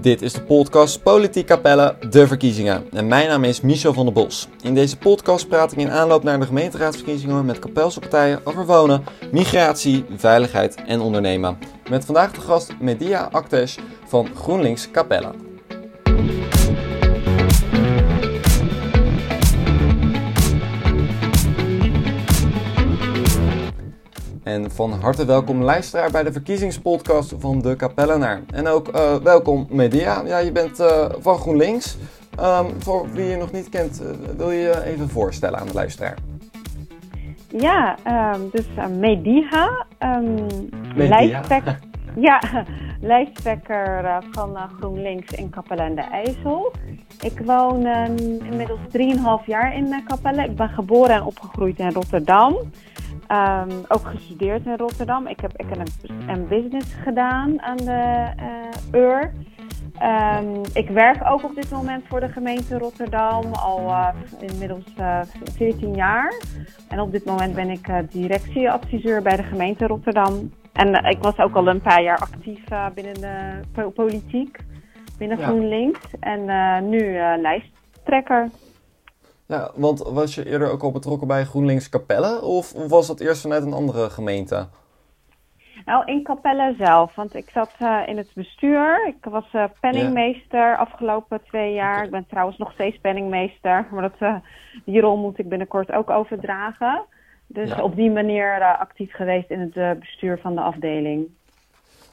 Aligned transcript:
Dit 0.00 0.22
is 0.22 0.32
de 0.32 0.42
podcast 0.42 1.02
Politiek 1.02 1.46
Capelle, 1.46 1.96
de 2.10 2.26
verkiezingen. 2.26 2.84
En 2.92 3.08
mijn 3.08 3.28
naam 3.28 3.44
is 3.44 3.60
Michel 3.60 3.92
van 3.92 4.04
der 4.04 4.14
Bos. 4.14 4.48
In 4.62 4.74
deze 4.74 4.98
podcast 4.98 5.48
praat 5.48 5.72
ik 5.72 5.78
in 5.78 5.90
aanloop 5.90 6.22
naar 6.22 6.40
de 6.40 6.46
gemeenteraadsverkiezingen 6.46 7.44
met 7.44 7.58
kapelse 7.58 8.00
partijen 8.00 8.40
over 8.44 8.66
wonen, 8.66 9.04
migratie, 9.32 10.04
veiligheid 10.16 10.74
en 10.86 11.00
ondernemen. 11.00 11.58
Met 11.90 12.04
vandaag 12.04 12.32
de 12.32 12.40
gast 12.40 12.72
Media 12.80 13.28
Actes 13.32 13.78
van 14.06 14.28
GroenLinks 14.34 14.90
Capelle. 14.90 15.43
En 24.44 24.70
van 24.70 24.92
harte 24.92 25.24
welkom 25.24 25.62
luisteraar 25.62 26.10
bij 26.10 26.22
de 26.22 26.32
verkiezingspodcast 26.32 27.34
van 27.38 27.60
de 27.60 27.76
Kapellenaar. 27.76 28.40
En 28.50 28.66
ook 28.66 28.94
uh, 28.94 29.14
welkom 29.14 29.66
media. 29.70 30.22
Ja, 30.26 30.38
je 30.38 30.52
bent 30.52 30.80
uh, 30.80 31.04
van 31.18 31.38
GroenLinks. 31.38 31.96
Um, 32.40 32.82
voor 32.82 33.12
wie 33.12 33.24
je 33.24 33.36
nog 33.36 33.52
niet 33.52 33.68
kent, 33.68 34.02
uh, 34.02 34.08
wil 34.36 34.50
je 34.50 34.60
je 34.60 34.84
even 34.84 35.08
voorstellen 35.08 35.58
aan 35.58 35.66
de 35.66 35.72
luisteraar? 35.72 36.14
Ja, 37.48 37.96
um, 38.34 38.48
dus 38.52 38.66
media. 38.98 39.86
Um, 39.98 40.46
lijsttrekker, 40.94 41.78
ja, 42.28 42.40
lijsttrekker 43.00 44.20
van 44.30 44.56
GroenLinks 44.80 45.32
in 45.32 45.50
Capelle 45.50 45.82
aan 45.82 45.94
de 45.94 46.00
IJssel. 46.00 46.72
Ik 47.22 47.40
woon 47.44 47.86
inmiddels 48.50 48.80
3,5 49.40 49.46
jaar 49.46 49.76
in 49.76 50.02
Capelle. 50.06 50.44
Ik 50.44 50.56
ben 50.56 50.68
geboren 50.68 51.14
en 51.14 51.24
opgegroeid 51.24 51.78
in 51.78 51.92
Rotterdam. 51.92 52.56
Um, 53.30 53.84
ook 53.88 54.06
gestudeerd 54.06 54.66
in 54.66 54.76
Rotterdam. 54.76 55.26
Ik 55.26 55.40
heb, 55.40 55.52
een, 55.56 56.28
een 56.28 56.48
business 56.48 56.94
gedaan 56.94 57.62
aan 57.62 57.76
de 57.76 58.32
uh, 58.92 59.00
UR. 59.00 59.32
Um, 60.02 60.60
ik 60.74 60.88
werk 60.88 61.30
ook 61.30 61.44
op 61.44 61.54
dit 61.54 61.70
moment 61.70 62.04
voor 62.08 62.20
de 62.20 62.28
gemeente 62.28 62.78
Rotterdam 62.78 63.52
al 63.52 63.88
uh, 63.88 64.08
inmiddels 64.40 64.84
uh, 64.98 65.20
eh, 65.20 65.26
14 65.56 65.94
jaar. 65.94 66.34
En 66.88 67.00
op 67.00 67.12
dit 67.12 67.24
moment 67.24 67.54
ben 67.54 67.70
ik 67.70 67.88
directieadviseur 68.10 69.22
bij 69.22 69.36
de 69.36 69.42
gemeente 69.42 69.86
Rotterdam. 69.86 70.52
En 70.72 71.04
ik 71.04 71.22
was 71.22 71.38
ook 71.38 71.54
al 71.54 71.68
een 71.68 71.80
paar 71.80 72.02
jaar 72.02 72.18
actief 72.18 72.64
binnen 72.94 73.14
de 73.14 73.60
po 73.72 73.90
politiek, 73.90 74.58
binnen 75.18 75.38
ja. 75.38 75.44
GroenLinks. 75.44 76.00
En 76.20 76.44
nu 76.88 77.18
lijsttrekker. 77.40 78.50
Want 79.74 79.98
was 79.98 80.34
je 80.34 80.46
eerder 80.46 80.70
ook 80.70 80.82
al 80.82 80.92
betrokken 80.92 81.26
bij 81.26 81.44
GroenLinks 81.44 81.88
Capelle 81.88 82.42
of 82.42 82.72
was 82.88 83.06
dat 83.06 83.20
eerst 83.20 83.40
vanuit 83.40 83.62
een 83.62 83.72
andere 83.72 84.10
gemeente? 84.10 84.68
Nou, 85.84 86.04
in 86.04 86.22
Capelle 86.22 86.74
zelf, 86.78 87.14
want 87.14 87.34
ik 87.34 87.50
zat 87.52 87.70
uh, 87.82 88.00
in 88.06 88.16
het 88.16 88.30
bestuur. 88.34 89.06
Ik 89.06 89.30
was 89.30 89.44
uh, 89.52 89.64
penningmeester 89.80 90.76
afgelopen 90.76 91.40
twee 91.46 91.72
jaar. 91.72 91.94
Okay. 91.94 92.04
Ik 92.04 92.10
ben 92.10 92.26
trouwens 92.28 92.58
nog 92.58 92.72
steeds 92.72 92.98
penningmeester, 93.00 93.86
maar 93.92 94.02
dat, 94.02 94.20
uh, 94.20 94.34
die 94.84 95.00
rol 95.00 95.16
moet 95.16 95.38
ik 95.38 95.48
binnenkort 95.48 95.92
ook 95.92 96.10
overdragen. 96.10 97.04
Dus 97.46 97.68
ja. 97.68 97.82
op 97.82 97.96
die 97.96 98.10
manier 98.10 98.76
actief 98.78 99.14
geweest 99.14 99.50
in 99.50 99.60
het 99.60 99.98
bestuur 99.98 100.38
van 100.42 100.54
de 100.54 100.60
afdeling. 100.60 101.26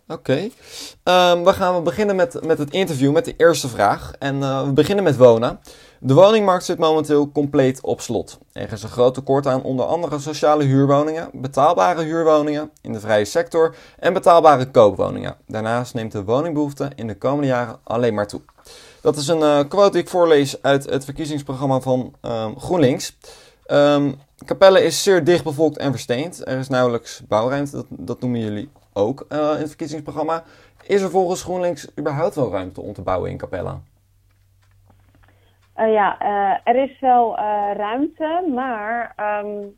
Oké. 0.08 0.20
Okay. 0.20 1.31
Um, 1.33 1.44
we 1.44 1.53
gaan 1.53 1.83
beginnen 1.83 2.16
met, 2.16 2.45
met 2.45 2.58
het 2.58 2.72
interview, 2.72 3.11
met 3.11 3.26
de 3.26 3.33
eerste 3.38 3.67
vraag. 3.67 4.14
En 4.20 4.39
we 4.39 4.72
beginnen 4.73 5.03
met 5.03 5.17
wonen. 5.17 5.59
De 6.03 6.13
woningmarkt 6.13 6.66
zit 6.66 6.77
momenteel 6.77 7.31
compleet 7.31 7.81
op 7.81 8.02
slot. 8.02 8.38
Er 8.52 8.71
is 8.71 8.83
een 8.83 8.89
groot 8.89 9.13
tekort 9.13 9.47
aan 9.47 9.63
onder 9.63 9.85
andere 9.85 10.19
sociale 10.19 10.63
huurwoningen, 10.63 11.30
betaalbare 11.33 12.03
huurwoningen 12.03 12.71
in 12.81 12.93
de 12.93 12.99
vrije 12.99 13.25
sector 13.25 13.75
en 13.99 14.13
betaalbare 14.13 14.71
koopwoningen. 14.71 15.35
Daarnaast 15.47 15.93
neemt 15.93 16.11
de 16.11 16.23
woningbehoefte 16.23 16.91
in 16.95 17.08
de 17.08 17.17
komende 17.17 17.47
jaren 17.47 17.80
alleen 17.83 18.13
maar 18.13 18.27
toe. 18.27 18.41
Dat 19.02 19.16
is 19.16 19.27
een 19.27 19.39
uh, 19.39 19.59
quote 19.67 19.91
die 19.91 20.02
ik 20.02 20.09
voorlees 20.09 20.61
uit 20.61 20.89
het 20.89 21.05
verkiezingsprogramma 21.05 21.80
van 21.80 22.13
um, 22.21 22.59
GroenLinks. 22.59 23.17
Um, 23.67 24.15
Capelle 24.45 24.83
is 24.83 25.03
zeer 25.03 25.23
dichtbevolkt 25.23 25.77
en 25.77 25.92
versteend. 25.92 26.47
Er 26.47 26.58
is 26.58 26.67
nauwelijks 26.67 27.21
bouwruimte, 27.27 27.76
dat, 27.76 27.86
dat 27.89 28.21
noemen 28.21 28.39
jullie 28.39 28.70
ook 28.93 29.26
uh, 29.30 29.37
in 29.37 29.43
het 29.59 29.67
verkiezingsprogramma. 29.67 30.43
Is 30.83 31.02
er 31.02 31.09
volgens 31.09 31.43
GroenLinks 31.43 31.87
überhaupt 31.99 32.36
wel 32.36 32.52
ruimte 32.52 32.81
om 32.81 32.93
te 32.93 33.02
bouwen 33.02 33.30
in 33.30 33.37
Capelle? 33.37 33.73
Uh, 35.81 35.93
ja, 35.93 36.17
uh, 36.21 36.58
er 36.64 36.75
is 36.75 36.99
wel 36.99 37.39
uh, 37.39 37.71
ruimte, 37.73 38.47
maar 38.53 39.15
um, 39.43 39.75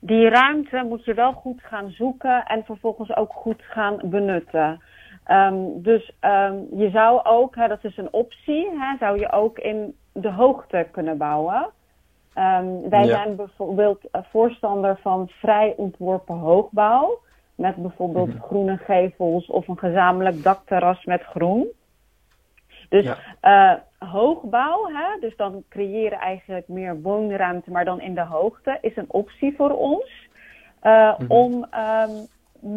die 0.00 0.28
ruimte 0.28 0.84
moet 0.88 1.04
je 1.04 1.14
wel 1.14 1.32
goed 1.32 1.62
gaan 1.62 1.90
zoeken 1.90 2.44
en 2.44 2.64
vervolgens 2.64 3.16
ook 3.16 3.32
goed 3.32 3.62
gaan 3.62 4.00
benutten. 4.04 4.80
Um, 5.28 5.82
dus 5.82 6.12
um, 6.20 6.66
je 6.72 6.90
zou 6.92 7.20
ook, 7.24 7.56
hè, 7.56 7.68
dat 7.68 7.84
is 7.84 7.96
een 7.96 8.12
optie, 8.12 8.68
hè, 8.70 8.96
zou 8.98 9.18
je 9.18 9.32
ook 9.32 9.58
in 9.58 9.96
de 10.12 10.30
hoogte 10.30 10.86
kunnen 10.90 11.18
bouwen. 11.18 11.70
wij 12.88 13.04
ja. 13.04 13.06
zijn 13.06 13.36
bijvoorbeeld 13.36 14.00
voorstander 14.12 14.98
van 15.02 15.28
vrij 15.28 15.74
ontworpen 15.76 16.36
hoogbouw. 16.36 17.18
Met 17.54 17.76
bijvoorbeeld 17.76 18.30
-hmm. 18.30 18.40
groene 18.40 18.76
gevels 18.76 19.46
of 19.46 19.68
een 19.68 19.78
gezamenlijk 19.78 20.42
dakterras 20.42 21.04
met 21.04 21.22
groen. 21.22 21.66
Dus 22.90 23.04
ja. 23.04 23.16
uh, 23.42 24.08
hoogbouw, 24.10 24.86
hè, 24.86 25.20
dus 25.20 25.36
dan 25.36 25.64
creëren 25.68 26.18
eigenlijk 26.18 26.68
meer 26.68 27.00
woonruimte, 27.00 27.70
maar 27.70 27.84
dan 27.84 28.00
in 28.00 28.14
de 28.14 28.24
hoogte, 28.24 28.78
is 28.80 28.96
een 28.96 29.12
optie 29.12 29.54
voor 29.56 29.70
ons. 29.70 30.28
Uh, 30.82 31.18
mm-hmm. 31.18 31.36
Om 31.36 31.52
um, 31.54 32.26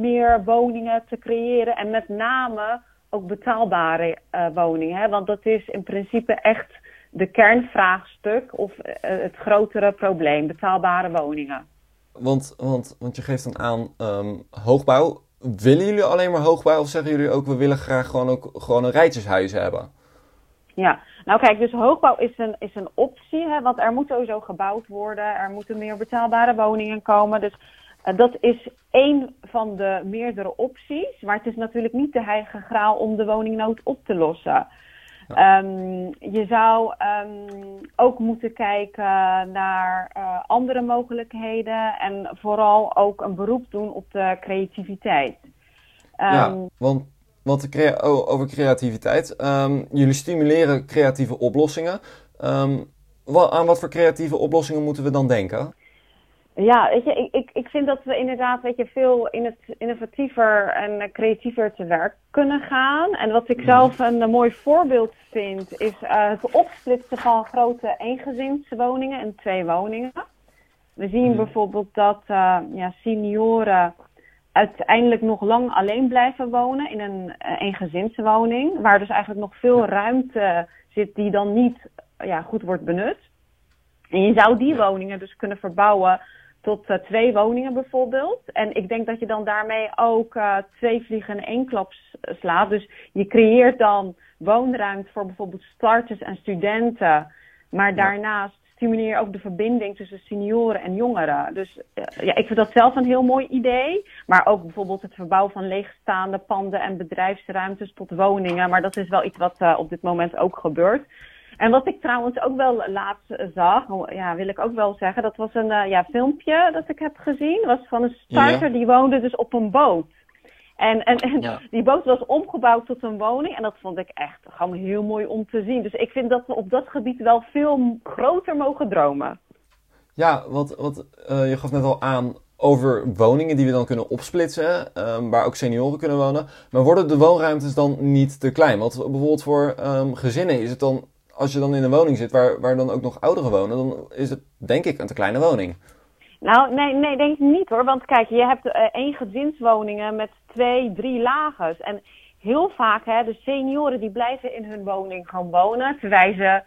meer 0.01 0.43
woningen 0.43 1.03
te 1.09 1.17
creëren 1.17 1.75
en 1.75 1.89
met 1.89 2.09
name 2.09 2.81
ook 3.09 3.27
betaalbare 3.27 4.17
uh, 4.31 4.47
woningen. 4.53 4.97
Hè, 4.97 5.09
want 5.09 5.27
dat 5.27 5.45
is 5.45 5.67
in 5.67 5.83
principe 5.83 6.33
echt 6.33 6.71
de 7.09 7.25
kernvraagstuk 7.25 8.57
of 8.59 8.71
het 9.01 9.35
grotere 9.35 9.91
probleem, 9.91 10.47
betaalbare 10.47 11.11
woningen. 11.11 11.65
Want, 12.11 12.53
want, 12.57 12.95
want 12.99 13.15
je 13.15 13.21
geeft 13.21 13.43
dan 13.43 13.59
aan 13.59 13.93
um, 13.97 14.43
hoogbouw. 14.49 15.21
Willen 15.39 15.85
jullie 15.85 16.03
alleen 16.03 16.31
maar 16.31 16.41
hoogbouw 16.41 16.79
of 16.79 16.87
zeggen 16.87 17.11
jullie 17.11 17.29
ook 17.29 17.45
we 17.45 17.55
willen 17.55 17.77
graag 17.77 18.07
gewoon 18.07 18.29
ook 18.29 18.49
gewoon 18.53 18.83
een 18.83 18.91
rijtjeshuizen 18.91 19.61
hebben? 19.61 19.91
Ja, 20.73 20.99
nou 21.25 21.39
kijk, 21.39 21.59
dus 21.59 21.71
hoogbouw 21.71 22.15
is 22.15 22.37
een, 22.37 22.55
is 22.59 22.75
een 22.75 22.89
optie, 22.93 23.47
hè, 23.47 23.61
want 23.61 23.79
er 23.79 23.93
moet 23.93 24.07
sowieso 24.07 24.39
gebouwd 24.39 24.87
worden, 24.87 25.35
er 25.35 25.49
moeten 25.49 25.77
meer 25.77 25.97
betaalbare 25.97 26.55
woningen 26.55 27.01
komen. 27.01 27.41
Dus 27.41 27.55
uh, 28.05 28.17
dat 28.17 28.37
is 28.39 28.69
één 28.91 29.35
van 29.41 29.75
de 29.75 30.01
meerdere 30.03 30.55
opties, 30.55 31.21
maar 31.21 31.37
het 31.37 31.45
is 31.45 31.55
natuurlijk 31.55 31.93
niet 31.93 32.13
de 32.13 32.23
heilige 32.23 32.61
graal 32.61 32.95
om 32.95 33.15
de 33.15 33.25
woningnood 33.25 33.79
op 33.83 34.05
te 34.05 34.15
lossen. 34.15 34.67
Ja. 35.27 35.57
Um, 35.57 36.09
je 36.19 36.45
zou 36.45 36.93
um, 37.23 37.79
ook 37.95 38.19
moeten 38.19 38.53
kijken 38.53 39.51
naar 39.51 40.11
uh, 40.17 40.39
andere 40.47 40.81
mogelijkheden 40.81 41.95
en 41.99 42.29
vooral 42.33 42.95
ook 42.95 43.21
een 43.21 43.35
beroep 43.35 43.65
doen 43.69 43.93
op 43.93 44.05
de 44.11 44.37
creativiteit. 44.41 45.37
Um, 45.43 46.31
ja, 46.31 46.55
want 46.77 47.03
crea 47.69 47.95
oh, 48.01 48.29
over 48.31 48.47
creativiteit. 48.47 49.41
Um, 49.41 49.85
jullie 49.91 50.13
stimuleren 50.13 50.85
creatieve 50.85 51.39
oplossingen. 51.39 51.99
Um, 52.43 52.91
wat, 53.25 53.51
aan 53.51 53.65
wat 53.65 53.79
voor 53.79 53.89
creatieve 53.89 54.35
oplossingen 54.35 54.83
moeten 54.83 55.03
we 55.03 55.09
dan 55.09 55.27
denken? 55.27 55.73
Ja, 56.55 56.89
weet 56.89 57.03
je, 57.03 57.13
ik, 57.15 57.33
ik, 57.33 57.49
ik 57.53 57.67
vind 57.67 57.87
dat 57.87 57.99
we 58.03 58.17
inderdaad 58.17 58.61
weet 58.61 58.77
je, 58.77 58.85
veel 58.85 59.27
in 59.27 59.45
het 59.45 59.77
innovatiever 59.77 60.67
en 60.67 61.11
creatiever 61.11 61.73
te 61.73 61.85
werk 61.85 62.15
kunnen 62.29 62.61
gaan. 62.61 63.13
En 63.13 63.31
wat 63.31 63.49
ik 63.49 63.57
mhm. 63.57 63.65
zelf 63.65 63.99
een, 63.99 64.21
een 64.21 64.29
mooi 64.29 64.51
voorbeeld 64.51 65.13
vind, 65.31 65.81
is 65.81 65.93
uh, 66.03 66.29
het 66.29 66.51
opsplitsen 66.51 67.17
van 67.17 67.45
grote 67.45 67.95
eengezinswoningen 67.97 69.21
in 69.21 69.35
twee 69.35 69.65
woningen. 69.65 70.11
We 70.93 71.07
zien 71.07 71.31
mm. 71.31 71.35
bijvoorbeeld 71.35 71.93
dat 71.93 72.21
uh, 72.27 72.57
ja, 72.73 72.93
senioren 73.01 73.93
uiteindelijk 74.53 75.21
nog 75.21 75.41
lang 75.41 75.73
alleen 75.73 76.07
blijven 76.07 76.49
wonen 76.49 76.89
in 76.89 76.99
een 76.99 77.25
uh, 77.25 77.61
eengezinswoning. 77.61 78.81
Waar 78.81 78.99
dus 78.99 79.09
eigenlijk 79.09 79.39
nog 79.39 79.55
veel 79.59 79.85
ruimte 79.85 80.67
zit 80.89 81.15
die 81.15 81.31
dan 81.31 81.53
niet 81.53 81.77
ja, 82.17 82.41
goed 82.41 82.61
wordt 82.61 82.85
benut. 82.85 83.17
En 84.09 84.21
je 84.21 84.33
zou 84.33 84.57
die 84.57 84.75
woningen 84.75 85.19
dus 85.19 85.35
kunnen 85.35 85.57
verbouwen 85.57 86.21
tot 86.61 86.89
uh, 86.89 86.97
twee 86.97 87.33
woningen 87.33 87.73
bijvoorbeeld. 87.73 88.41
En 88.51 88.75
ik 88.75 88.87
denk 88.87 89.05
dat 89.05 89.19
je 89.19 89.25
dan 89.25 89.43
daarmee 89.43 89.89
ook 89.95 90.35
uh, 90.35 90.57
twee 90.77 91.05
vliegen 91.05 91.37
in 91.37 91.45
één 91.45 91.65
klap 91.65 91.93
slaat. 92.21 92.69
Dus 92.69 92.89
je 93.13 93.27
creëert 93.27 93.77
dan 93.77 94.15
woonruimte 94.37 95.09
voor 95.11 95.25
bijvoorbeeld 95.25 95.61
starters 95.61 96.19
en 96.19 96.35
studenten. 96.35 97.31
Maar 97.69 97.95
daarnaast 97.95 98.62
stimuleer 98.75 99.19
ook 99.19 99.33
de 99.33 99.39
verbinding 99.39 99.95
tussen 99.95 100.19
senioren 100.19 100.81
en 100.81 100.95
jongeren. 100.95 101.53
Dus 101.53 101.77
uh, 101.95 102.03
ja, 102.25 102.35
ik 102.35 102.45
vind 102.45 102.59
dat 102.59 102.71
zelf 102.71 102.95
een 102.95 103.05
heel 103.05 103.23
mooi 103.23 103.47
idee. 103.47 104.05
Maar 104.25 104.45
ook 104.45 104.61
bijvoorbeeld 104.61 105.01
het 105.01 105.13
verbouwen 105.13 105.51
van 105.51 105.67
leegstaande 105.67 106.37
panden 106.37 106.81
en 106.81 106.97
bedrijfsruimtes 106.97 107.93
tot 107.93 108.09
woningen. 108.09 108.69
Maar 108.69 108.81
dat 108.81 108.97
is 108.97 109.09
wel 109.09 109.23
iets 109.23 109.37
wat 109.37 109.55
uh, 109.59 109.75
op 109.77 109.89
dit 109.89 110.01
moment 110.01 110.37
ook 110.37 110.57
gebeurt. 110.57 111.07
En 111.57 111.71
wat 111.71 111.87
ik 111.87 112.01
trouwens 112.01 112.41
ook 112.41 112.55
wel 112.57 112.83
laatst 112.87 113.35
zag, 113.53 113.85
ja, 114.09 114.35
wil 114.35 114.47
ik 114.47 114.59
ook 114.59 114.75
wel 114.75 114.95
zeggen, 114.99 115.23
dat 115.23 115.35
was 115.35 115.53
een 115.53 115.71
uh, 115.71 115.89
ja, 115.89 116.03
filmpje 116.03 116.69
dat 116.73 116.89
ik 116.89 116.99
heb 116.99 117.17
gezien. 117.17 117.63
was 117.65 117.87
van 117.87 118.03
een 118.03 118.15
starter 118.25 118.67
ja. 118.67 118.73
die 118.73 118.85
woonde 118.85 119.21
dus 119.21 119.35
op 119.35 119.53
een 119.53 119.71
boot. 119.71 120.07
En, 120.83 121.03
en, 121.03 121.17
en 121.17 121.59
die 121.71 121.83
boot 121.83 122.05
was 122.05 122.25
omgebouwd 122.25 122.85
tot 122.85 123.03
een 123.03 123.17
woning. 123.17 123.55
En 123.55 123.63
dat 123.63 123.75
vond 123.81 123.97
ik 123.97 124.09
echt 124.13 124.39
gewoon 124.49 124.73
heel 124.73 125.03
mooi 125.03 125.25
om 125.25 125.45
te 125.49 125.63
zien. 125.63 125.83
Dus 125.83 125.93
ik 125.93 126.09
vind 126.09 126.29
dat 126.29 126.43
we 126.47 126.55
op 126.55 126.69
dat 126.69 126.87
gebied 126.87 127.21
wel 127.21 127.43
veel 127.51 127.99
groter 128.03 128.55
mogen 128.55 128.89
dromen. 128.89 129.39
Ja, 130.13 130.43
wat, 130.49 130.75
wat 130.75 131.05
uh, 131.29 131.49
je 131.49 131.57
gaf 131.57 131.71
net 131.71 131.83
al 131.83 132.01
aan 132.01 132.35
over 132.57 133.13
woningen 133.13 133.55
die 133.57 133.65
we 133.65 133.71
dan 133.71 133.85
kunnen 133.85 134.09
opsplitsen, 134.09 134.87
um, 134.93 135.29
waar 135.29 135.45
ook 135.45 135.55
senioren 135.55 135.99
kunnen 135.99 136.17
wonen. 136.17 136.47
Maar 136.71 136.83
worden 136.83 137.07
de 137.07 137.17
woonruimtes 137.17 137.73
dan 137.73 137.97
niet 137.99 138.39
te 138.39 138.51
klein? 138.51 138.79
Want 138.79 138.95
bijvoorbeeld 138.95 139.43
voor 139.43 139.75
um, 139.85 140.15
gezinnen 140.15 140.61
is 140.61 140.69
het 140.69 140.79
dan, 140.79 141.05
als 141.33 141.53
je 141.53 141.59
dan 141.59 141.75
in 141.75 141.83
een 141.83 141.91
woning 141.91 142.17
zit 142.17 142.31
waar, 142.31 142.59
waar 142.59 142.75
dan 142.75 142.89
ook 142.89 143.01
nog 143.01 143.21
ouderen 143.21 143.51
wonen, 143.51 143.77
dan 143.77 144.11
is 144.15 144.29
het 144.29 144.41
denk 144.57 144.85
ik 144.85 144.99
een 144.99 145.07
te 145.07 145.13
kleine 145.13 145.39
woning. 145.39 145.75
Nou, 146.43 146.73
nee, 146.73 146.93
nee, 146.93 147.17
denk 147.17 147.33
ik 147.33 147.39
niet 147.39 147.69
hoor. 147.69 147.83
Want 147.83 148.05
kijk, 148.05 148.29
je 148.29 148.45
hebt 148.45 148.65
uh, 148.65 148.71
één 148.91 149.13
gezinswoningen 149.13 150.15
met 150.15 150.29
twee, 150.47 150.93
drie 150.93 151.21
lagen. 151.21 151.75
En 151.79 152.01
heel 152.39 152.69
vaak, 152.69 153.05
hè, 153.05 153.23
de 153.23 153.37
senioren 153.43 153.99
die 153.99 154.11
blijven 154.11 154.55
in 154.55 154.63
hun 154.63 154.83
woning 154.83 155.29
gewoon 155.29 155.49
wonen. 155.49 155.97
Terwijl 155.99 156.33
ze 156.33 156.61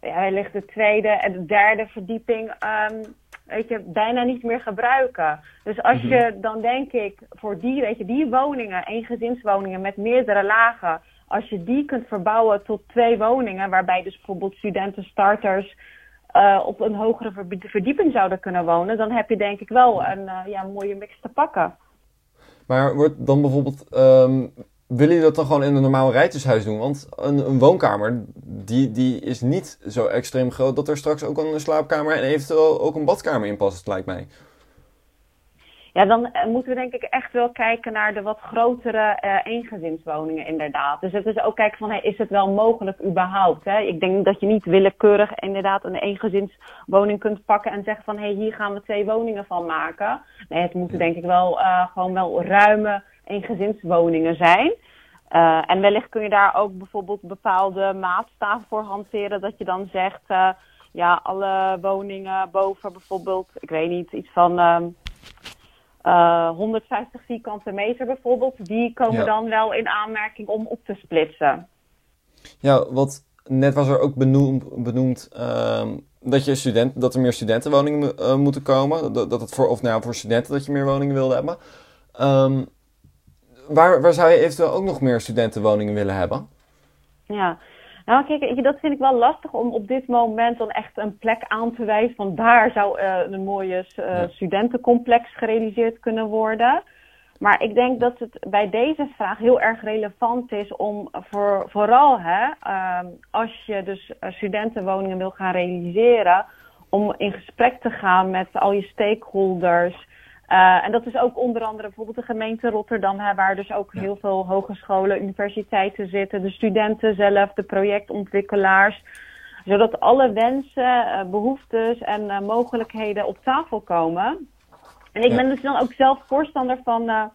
ja, 0.00 0.20
wellicht 0.20 0.52
de 0.52 0.64
tweede 0.64 1.08
en 1.08 1.32
de 1.32 1.44
derde 1.44 1.86
verdieping 1.86 2.50
um, 2.90 3.14
weet 3.46 3.68
je, 3.68 3.78
bijna 3.86 4.22
niet 4.22 4.42
meer 4.42 4.60
gebruiken. 4.60 5.40
Dus 5.64 5.82
als 5.82 6.00
je 6.00 6.30
mhm. 6.32 6.40
dan 6.40 6.60
denk 6.60 6.92
ik 6.92 7.18
voor 7.28 7.58
die, 7.58 7.80
weet 7.80 7.98
je, 7.98 8.04
die 8.04 8.26
woningen, 8.26 8.84
één 8.84 9.04
gezinswoningen 9.04 9.80
met 9.80 9.96
meerdere 9.96 10.44
lagen, 10.44 11.00
als 11.26 11.48
je 11.48 11.64
die 11.64 11.84
kunt 11.84 12.08
verbouwen 12.08 12.64
tot 12.64 12.88
twee 12.88 13.18
woningen, 13.18 13.70
waarbij 13.70 14.02
dus 14.02 14.16
bijvoorbeeld 14.16 14.54
studenten, 14.54 15.04
starters 15.04 15.76
uh, 16.34 16.62
op 16.66 16.80
een 16.80 16.94
hogere 16.94 17.32
verdieping 17.58 18.12
zouden 18.12 18.40
kunnen 18.40 18.64
wonen, 18.64 18.96
dan 18.96 19.10
heb 19.10 19.28
je 19.28 19.36
denk 19.36 19.60
ik 19.60 19.68
wel 19.68 20.04
een 20.04 20.22
uh, 20.22 20.40
ja, 20.46 20.62
mooie 20.62 20.96
mix 20.96 21.20
te 21.20 21.28
pakken. 21.28 21.76
Maar 22.66 22.94
wordt 22.94 23.26
dan 23.26 23.40
bijvoorbeeld 23.40 23.86
um, 23.96 24.52
willen 24.86 25.14
jullie 25.14 25.20
dat 25.20 25.34
dan 25.34 25.46
gewoon 25.46 25.62
in 25.62 25.74
een 25.74 25.82
normaal 25.82 26.12
rijtjeshuis 26.12 26.64
doen? 26.64 26.78
Want 26.78 27.08
een, 27.16 27.38
een, 27.38 27.58
woonkamer, 27.58 28.24
die, 28.44 28.90
die 28.90 29.20
is 29.20 29.40
niet 29.40 29.78
zo 29.88 30.06
extreem 30.06 30.50
groot 30.50 30.76
dat 30.76 30.88
er 30.88 30.96
straks 30.96 31.24
ook 31.24 31.38
een 31.38 31.60
slaapkamer 31.60 32.16
en 32.16 32.22
eventueel 32.22 32.80
ook 32.80 32.94
een 32.94 33.04
badkamer 33.04 33.48
in 33.48 33.56
past, 33.56 33.86
lijkt 33.86 34.06
mij. 34.06 34.26
Ja, 35.92 36.04
dan 36.04 36.32
eh, 36.32 36.46
moeten 36.46 36.74
we 36.74 36.80
denk 36.80 36.92
ik 36.92 37.02
echt 37.02 37.32
wel 37.32 37.50
kijken 37.50 37.92
naar 37.92 38.14
de 38.14 38.22
wat 38.22 38.38
grotere 38.40 39.18
uh, 39.24 39.52
eengezinswoningen 39.52 40.46
inderdaad. 40.46 41.00
Dus 41.00 41.12
het 41.12 41.26
is 41.26 41.42
ook 41.42 41.56
kijken 41.56 41.78
van, 41.78 41.90
hey, 41.90 42.00
is 42.00 42.18
het 42.18 42.28
wel 42.28 42.50
mogelijk 42.50 43.02
überhaupt? 43.04 43.64
Hè? 43.64 43.78
Ik 43.78 44.00
denk 44.00 44.24
dat 44.24 44.40
je 44.40 44.46
niet 44.46 44.64
willekeurig 44.64 45.34
inderdaad 45.34 45.84
een 45.84 45.94
eengezinswoning 45.94 47.18
kunt 47.18 47.44
pakken 47.44 47.72
en 47.72 47.84
zeggen 47.84 48.04
van, 48.04 48.16
hé, 48.16 48.24
hey, 48.24 48.32
hier 48.34 48.54
gaan 48.54 48.72
we 48.72 48.82
twee 48.82 49.04
woningen 49.04 49.44
van 49.44 49.66
maken. 49.66 50.20
Nee, 50.48 50.62
het 50.62 50.74
moeten 50.74 50.98
denk 50.98 51.16
ik 51.16 51.24
wel 51.24 51.58
uh, 51.58 51.86
gewoon 51.92 52.12
wel 52.12 52.42
ruime 52.44 53.02
eengezinswoningen 53.24 54.36
zijn. 54.36 54.74
Uh, 55.30 55.62
en 55.66 55.80
wellicht 55.80 56.08
kun 56.08 56.22
je 56.22 56.28
daar 56.28 56.54
ook 56.56 56.78
bijvoorbeeld 56.78 57.20
bepaalde 57.20 57.92
maatstaven 57.92 58.66
voor 58.68 58.82
hanteren. 58.82 59.40
Dat 59.40 59.58
je 59.58 59.64
dan 59.64 59.88
zegt, 59.92 60.22
ja, 60.92 61.20
alle 61.22 61.78
woningen 61.80 62.50
boven 62.50 62.92
bijvoorbeeld, 62.92 63.48
ik 63.54 63.70
weet 63.70 63.88
niet, 63.88 64.12
iets 64.12 64.30
van 64.32 64.60
uh, 66.04 66.50
150 66.50 67.20
vierkante 67.26 67.72
meter 67.72 68.06
bijvoorbeeld, 68.06 68.66
die 68.66 68.92
komen 68.94 69.14
ja. 69.14 69.24
dan 69.24 69.48
wel 69.48 69.74
in 69.74 69.88
aanmerking 69.88 70.48
om 70.48 70.66
op 70.66 70.80
te 70.84 70.94
splitsen. 70.94 71.68
Ja, 72.58 72.86
wat 72.90 73.24
net 73.46 73.74
was 73.74 73.88
er 73.88 74.00
ook 74.00 74.14
benoemd, 74.14 74.82
benoemd 74.82 75.28
dat, 76.20 76.44
je 76.44 76.54
student, 76.54 77.00
dat 77.00 77.14
er 77.14 77.20
meer 77.20 77.32
studentenwoningen 77.32 78.12
uh, 78.18 78.34
moeten 78.34 78.62
komen. 78.62 79.12
Dat, 79.12 79.30
dat 79.30 79.40
het 79.40 79.54
voor, 79.54 79.68
of 79.68 79.82
nou, 79.82 80.02
voor 80.02 80.14
studenten 80.14 80.52
dat 80.52 80.66
je 80.66 80.72
meer 80.72 80.84
woningen 80.84 81.14
wilde 81.14 81.34
hebben. 81.34 81.56
Um, 82.20 82.68
waar, 83.68 84.00
waar 84.00 84.12
zou 84.12 84.30
je 84.30 84.38
eventueel 84.38 84.72
ook 84.72 84.84
nog 84.84 85.00
meer 85.00 85.20
studentenwoningen 85.20 85.94
willen 85.94 86.14
hebben? 86.14 86.48
Ja, 87.26 87.58
nou 88.04 88.24
kijk, 88.24 88.62
dat 88.62 88.80
vind 88.80 88.92
ik 88.92 88.98
wel 88.98 89.14
lastig 89.14 89.52
om 89.52 89.72
op 89.72 89.88
dit 89.88 90.06
moment 90.06 90.58
dan 90.58 90.70
echt 90.70 90.98
een 90.98 91.18
plek 91.18 91.42
aan 91.48 91.74
te 91.74 91.84
wijzen. 91.84 92.14
Van 92.16 92.34
daar 92.34 92.70
zou 92.70 93.00
uh, 93.00 93.18
een 93.30 93.44
mooie 93.44 93.84
uh, 93.96 94.22
studentencomplex 94.28 95.36
gerealiseerd 95.36 96.00
kunnen 96.00 96.26
worden. 96.26 96.82
Maar 97.42 97.62
ik 97.62 97.74
denk 97.74 98.00
dat 98.00 98.18
het 98.18 98.46
bij 98.48 98.70
deze 98.70 99.08
vraag 99.16 99.38
heel 99.38 99.60
erg 99.60 99.82
relevant 99.82 100.52
is 100.52 100.76
om 100.76 101.08
voor, 101.12 101.66
vooral 101.68 102.20
hè, 102.20 102.44
uh, 102.66 102.98
als 103.30 103.64
je 103.66 103.82
dus 103.82 104.12
eh, 104.20 104.32
studentenwoningen 104.32 105.18
wil 105.18 105.30
gaan 105.30 105.52
realiseren, 105.52 106.44
om 106.88 107.14
in 107.16 107.32
gesprek 107.32 107.80
te 107.80 107.90
gaan 107.90 108.30
met 108.30 108.48
al 108.52 108.72
je 108.72 108.82
stakeholders. 108.82 110.06
Uh, 110.52 110.84
en 110.84 110.92
dat 110.92 111.06
is 111.06 111.16
ook 111.16 111.38
onder 111.38 111.62
andere 111.62 111.88
bijvoorbeeld 111.88 112.16
de 112.16 112.32
gemeente 112.32 112.70
Rotterdam, 112.70 113.18
hè, 113.18 113.34
waar 113.34 113.56
dus 113.56 113.72
ook 113.72 113.92
heel 113.92 114.16
veel 114.16 114.46
hogescholen, 114.46 115.22
universiteiten 115.22 116.08
zitten, 116.08 116.42
de 116.42 116.50
studenten 116.50 117.14
zelf, 117.14 117.52
de 117.52 117.62
projectontwikkelaars. 117.62 119.02
Zodat 119.64 120.00
alle 120.00 120.32
wensen, 120.32 121.06
uh, 121.06 121.24
behoeftes 121.30 121.98
en 121.98 122.22
uh, 122.22 122.40
mogelijkheden 122.40 123.26
op 123.26 123.38
tafel 123.42 123.80
komen. 123.80 124.48
En 125.12 125.22
ik 125.22 125.30
ja. 125.30 125.36
ben 125.36 125.48
dus 125.48 125.60
dan 125.60 125.80
ook 125.80 125.92
zelf 125.92 126.18
voorstander 126.26 126.78
van, 126.84 127.30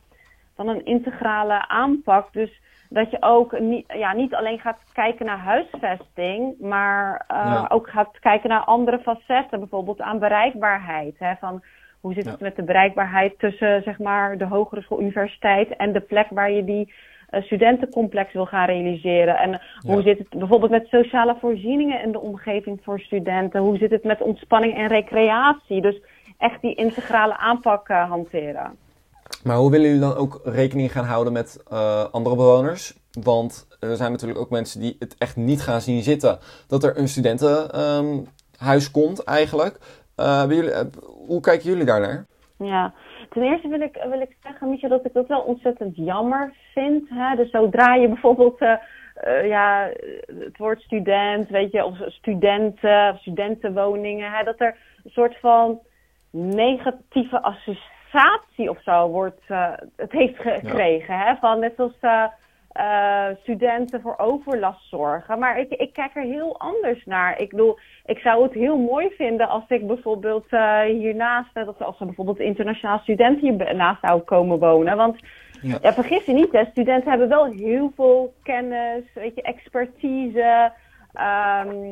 van 0.56 0.68
een 0.68 0.86
integrale 0.86 1.68
aanpak. 1.68 2.34
Dus 2.34 2.62
dat 2.90 3.12
je 3.12 3.18
ook 3.20 3.60
niet, 3.60 3.86
ja, 3.88 4.14
niet 4.14 4.36
alleen 4.36 4.60
gaat 4.60 4.80
kijken 4.94 5.26
naar 5.26 5.40
huisvesting, 5.40 6.60
maar 6.60 7.26
ja. 7.28 7.66
ook 7.70 7.90
gaat 7.90 8.20
kijken 8.20 8.50
naar 8.50 8.64
andere 8.64 9.00
facetten, 9.00 9.60
bijvoorbeeld 9.60 10.02
aan 10.02 10.20
bereikbaarheid. 10.20 11.16
Hè, 11.20 11.36
van, 11.36 11.64
hoe 12.02 12.14
zit 12.14 12.26
het 12.26 12.40
met 12.40 12.56
de 12.56 12.64
bereikbaarheid 12.64 13.40
tussen 13.40 13.82
zeg 13.84 14.00
maar, 14.00 14.38
de 14.38 14.46
hogere 14.46 14.82
school, 14.82 15.02
universiteit 15.02 15.76
en 15.76 15.94
de 15.94 16.00
plek 16.00 16.28
waar 16.30 16.52
je 16.52 16.64
die 16.64 16.94
uh, 17.32 17.42
studentencomplex 17.42 18.34
wil 18.34 18.46
gaan 18.46 18.66
realiseren? 18.66 19.38
En 19.38 19.52
ja. 19.52 19.60
hoe 19.82 20.02
zit 20.02 20.18
het 20.18 20.30
bijvoorbeeld 20.30 20.72
met 20.72 20.88
sociale 20.88 21.36
voorzieningen 21.40 22.04
in 22.04 22.12
de 22.12 22.20
omgeving 22.20 22.80
voor 22.84 23.00
studenten? 23.00 23.62
Hoe 23.62 23.78
zit 23.78 23.92
het 23.92 24.04
met 24.04 24.22
ontspanning 24.22 24.76
en 24.76 24.88
recreatie? 24.88 25.82
Dus 25.82 26.02
echt 26.38 26.62
die 26.62 26.76
integrale 26.76 27.38
aanpak 27.38 27.90
uh, 27.90 28.10
hanteren. 28.10 28.78
Maar 29.44 29.58
hoe 29.58 29.72
willen 29.72 29.86
jullie 29.86 30.02
dan 30.02 30.16
ook 30.16 30.42
rekening 30.44 30.92
gaan 30.92 31.06
houden 31.06 31.34
met 31.34 31.64
uh, 31.72 32.04
andere 32.12 32.36
bewoners? 32.36 32.94
Want 33.22 33.68
er 33.80 33.96
zijn 33.96 34.12
natuurlijk 34.12 34.40
ook 34.40 34.50
mensen 34.50 34.80
die 34.80 34.96
het 35.00 35.16
echt 35.18 35.36
niet 35.36 35.62
gaan 35.62 35.82
zien 35.82 36.04
zitten 36.04 36.40
dat 36.68 36.84
er 36.84 36.98
een 36.98 37.08
studentenhuis 37.08 38.86
um, 38.86 38.92
komt 38.92 39.24
eigenlijk. 39.24 39.80
Jullie, 40.26 40.70
uh, 40.70 40.80
hoe 41.28 41.42
kijken 41.42 41.70
jullie 41.70 41.86
daarnaar? 41.86 42.26
Ja, 42.58 42.94
ten 43.30 43.42
eerste 43.42 43.68
wil 43.68 43.82
ik, 43.82 44.06
wil 44.10 44.22
ik 44.22 44.36
zeggen, 44.44 44.70
Micha, 44.70 44.88
dat 44.88 45.06
ik 45.06 45.14
dat 45.14 45.28
wel 45.28 45.42
ontzettend 45.42 45.96
jammer 45.96 46.54
vind. 46.74 47.10
Hè? 47.10 47.36
Dus 47.36 47.50
zodra 47.50 47.96
je 47.96 48.08
bijvoorbeeld 48.08 48.62
uh, 48.62 49.48
ja, 49.48 49.90
het 50.40 50.58
woord 50.58 50.82
student, 50.82 51.50
weet 51.50 51.72
je, 51.72 51.86
of 51.86 51.98
studenten, 52.08 53.10
of 53.14 53.20
studentenwoningen, 53.20 54.32
hè, 54.32 54.44
dat 54.44 54.60
er 54.60 54.78
een 55.04 55.12
soort 55.12 55.40
van 55.40 55.80
negatieve 56.30 57.42
associatie 57.42 58.70
of 58.70 58.82
zo 58.84 59.08
wordt, 59.08 59.42
het 59.96 60.12
heeft 60.12 60.38
gekregen. 60.38 61.16
Ja. 61.16 61.26
Hè? 61.26 61.36
Van 61.36 61.60
net 61.60 61.80
als 61.80 61.98
uh, 62.78 63.26
studenten 63.42 64.02
voor 64.02 64.18
overlast 64.18 64.90
zorgen. 64.90 65.40
Maar 65.40 65.60
ik, 65.60 65.72
ik 65.72 65.94
kijk 65.94 66.16
er 66.16 66.24
heel 66.24 66.60
anders 66.60 67.06
naar. 67.06 67.42
Ik 67.42 67.50
bedoel, 67.50 67.80
ik 68.06 68.18
zou 68.18 68.44
het 68.44 68.54
heel 68.54 68.78
mooi 68.78 69.10
vinden 69.10 69.48
als 69.48 69.64
ik 69.68 69.88
bijvoorbeeld 69.88 70.46
uh, 70.50 70.82
hiernaast, 70.82 71.54
dat 71.54 71.82
als 71.82 72.00
er 72.00 72.06
bijvoorbeeld 72.06 72.40
internationaal 72.40 73.00
studenten 73.00 73.56
hiernaast 73.56 74.02
zou 74.02 74.22
komen 74.22 74.60
wonen. 74.60 74.98
Want 74.98 75.20
ja. 75.62 75.78
ja. 75.82 75.94
vergis 75.94 76.26
je 76.26 76.34
niet, 76.34 76.52
hè, 76.52 76.66
studenten 76.66 77.10
hebben 77.10 77.30
wel 77.30 77.46
heel 77.46 77.92
veel 77.96 78.34
kennis, 78.44 79.04
weet 79.14 79.36
je, 79.36 79.42
expertise. 79.42 80.72
Um, 81.16 81.84
uh, 81.84 81.92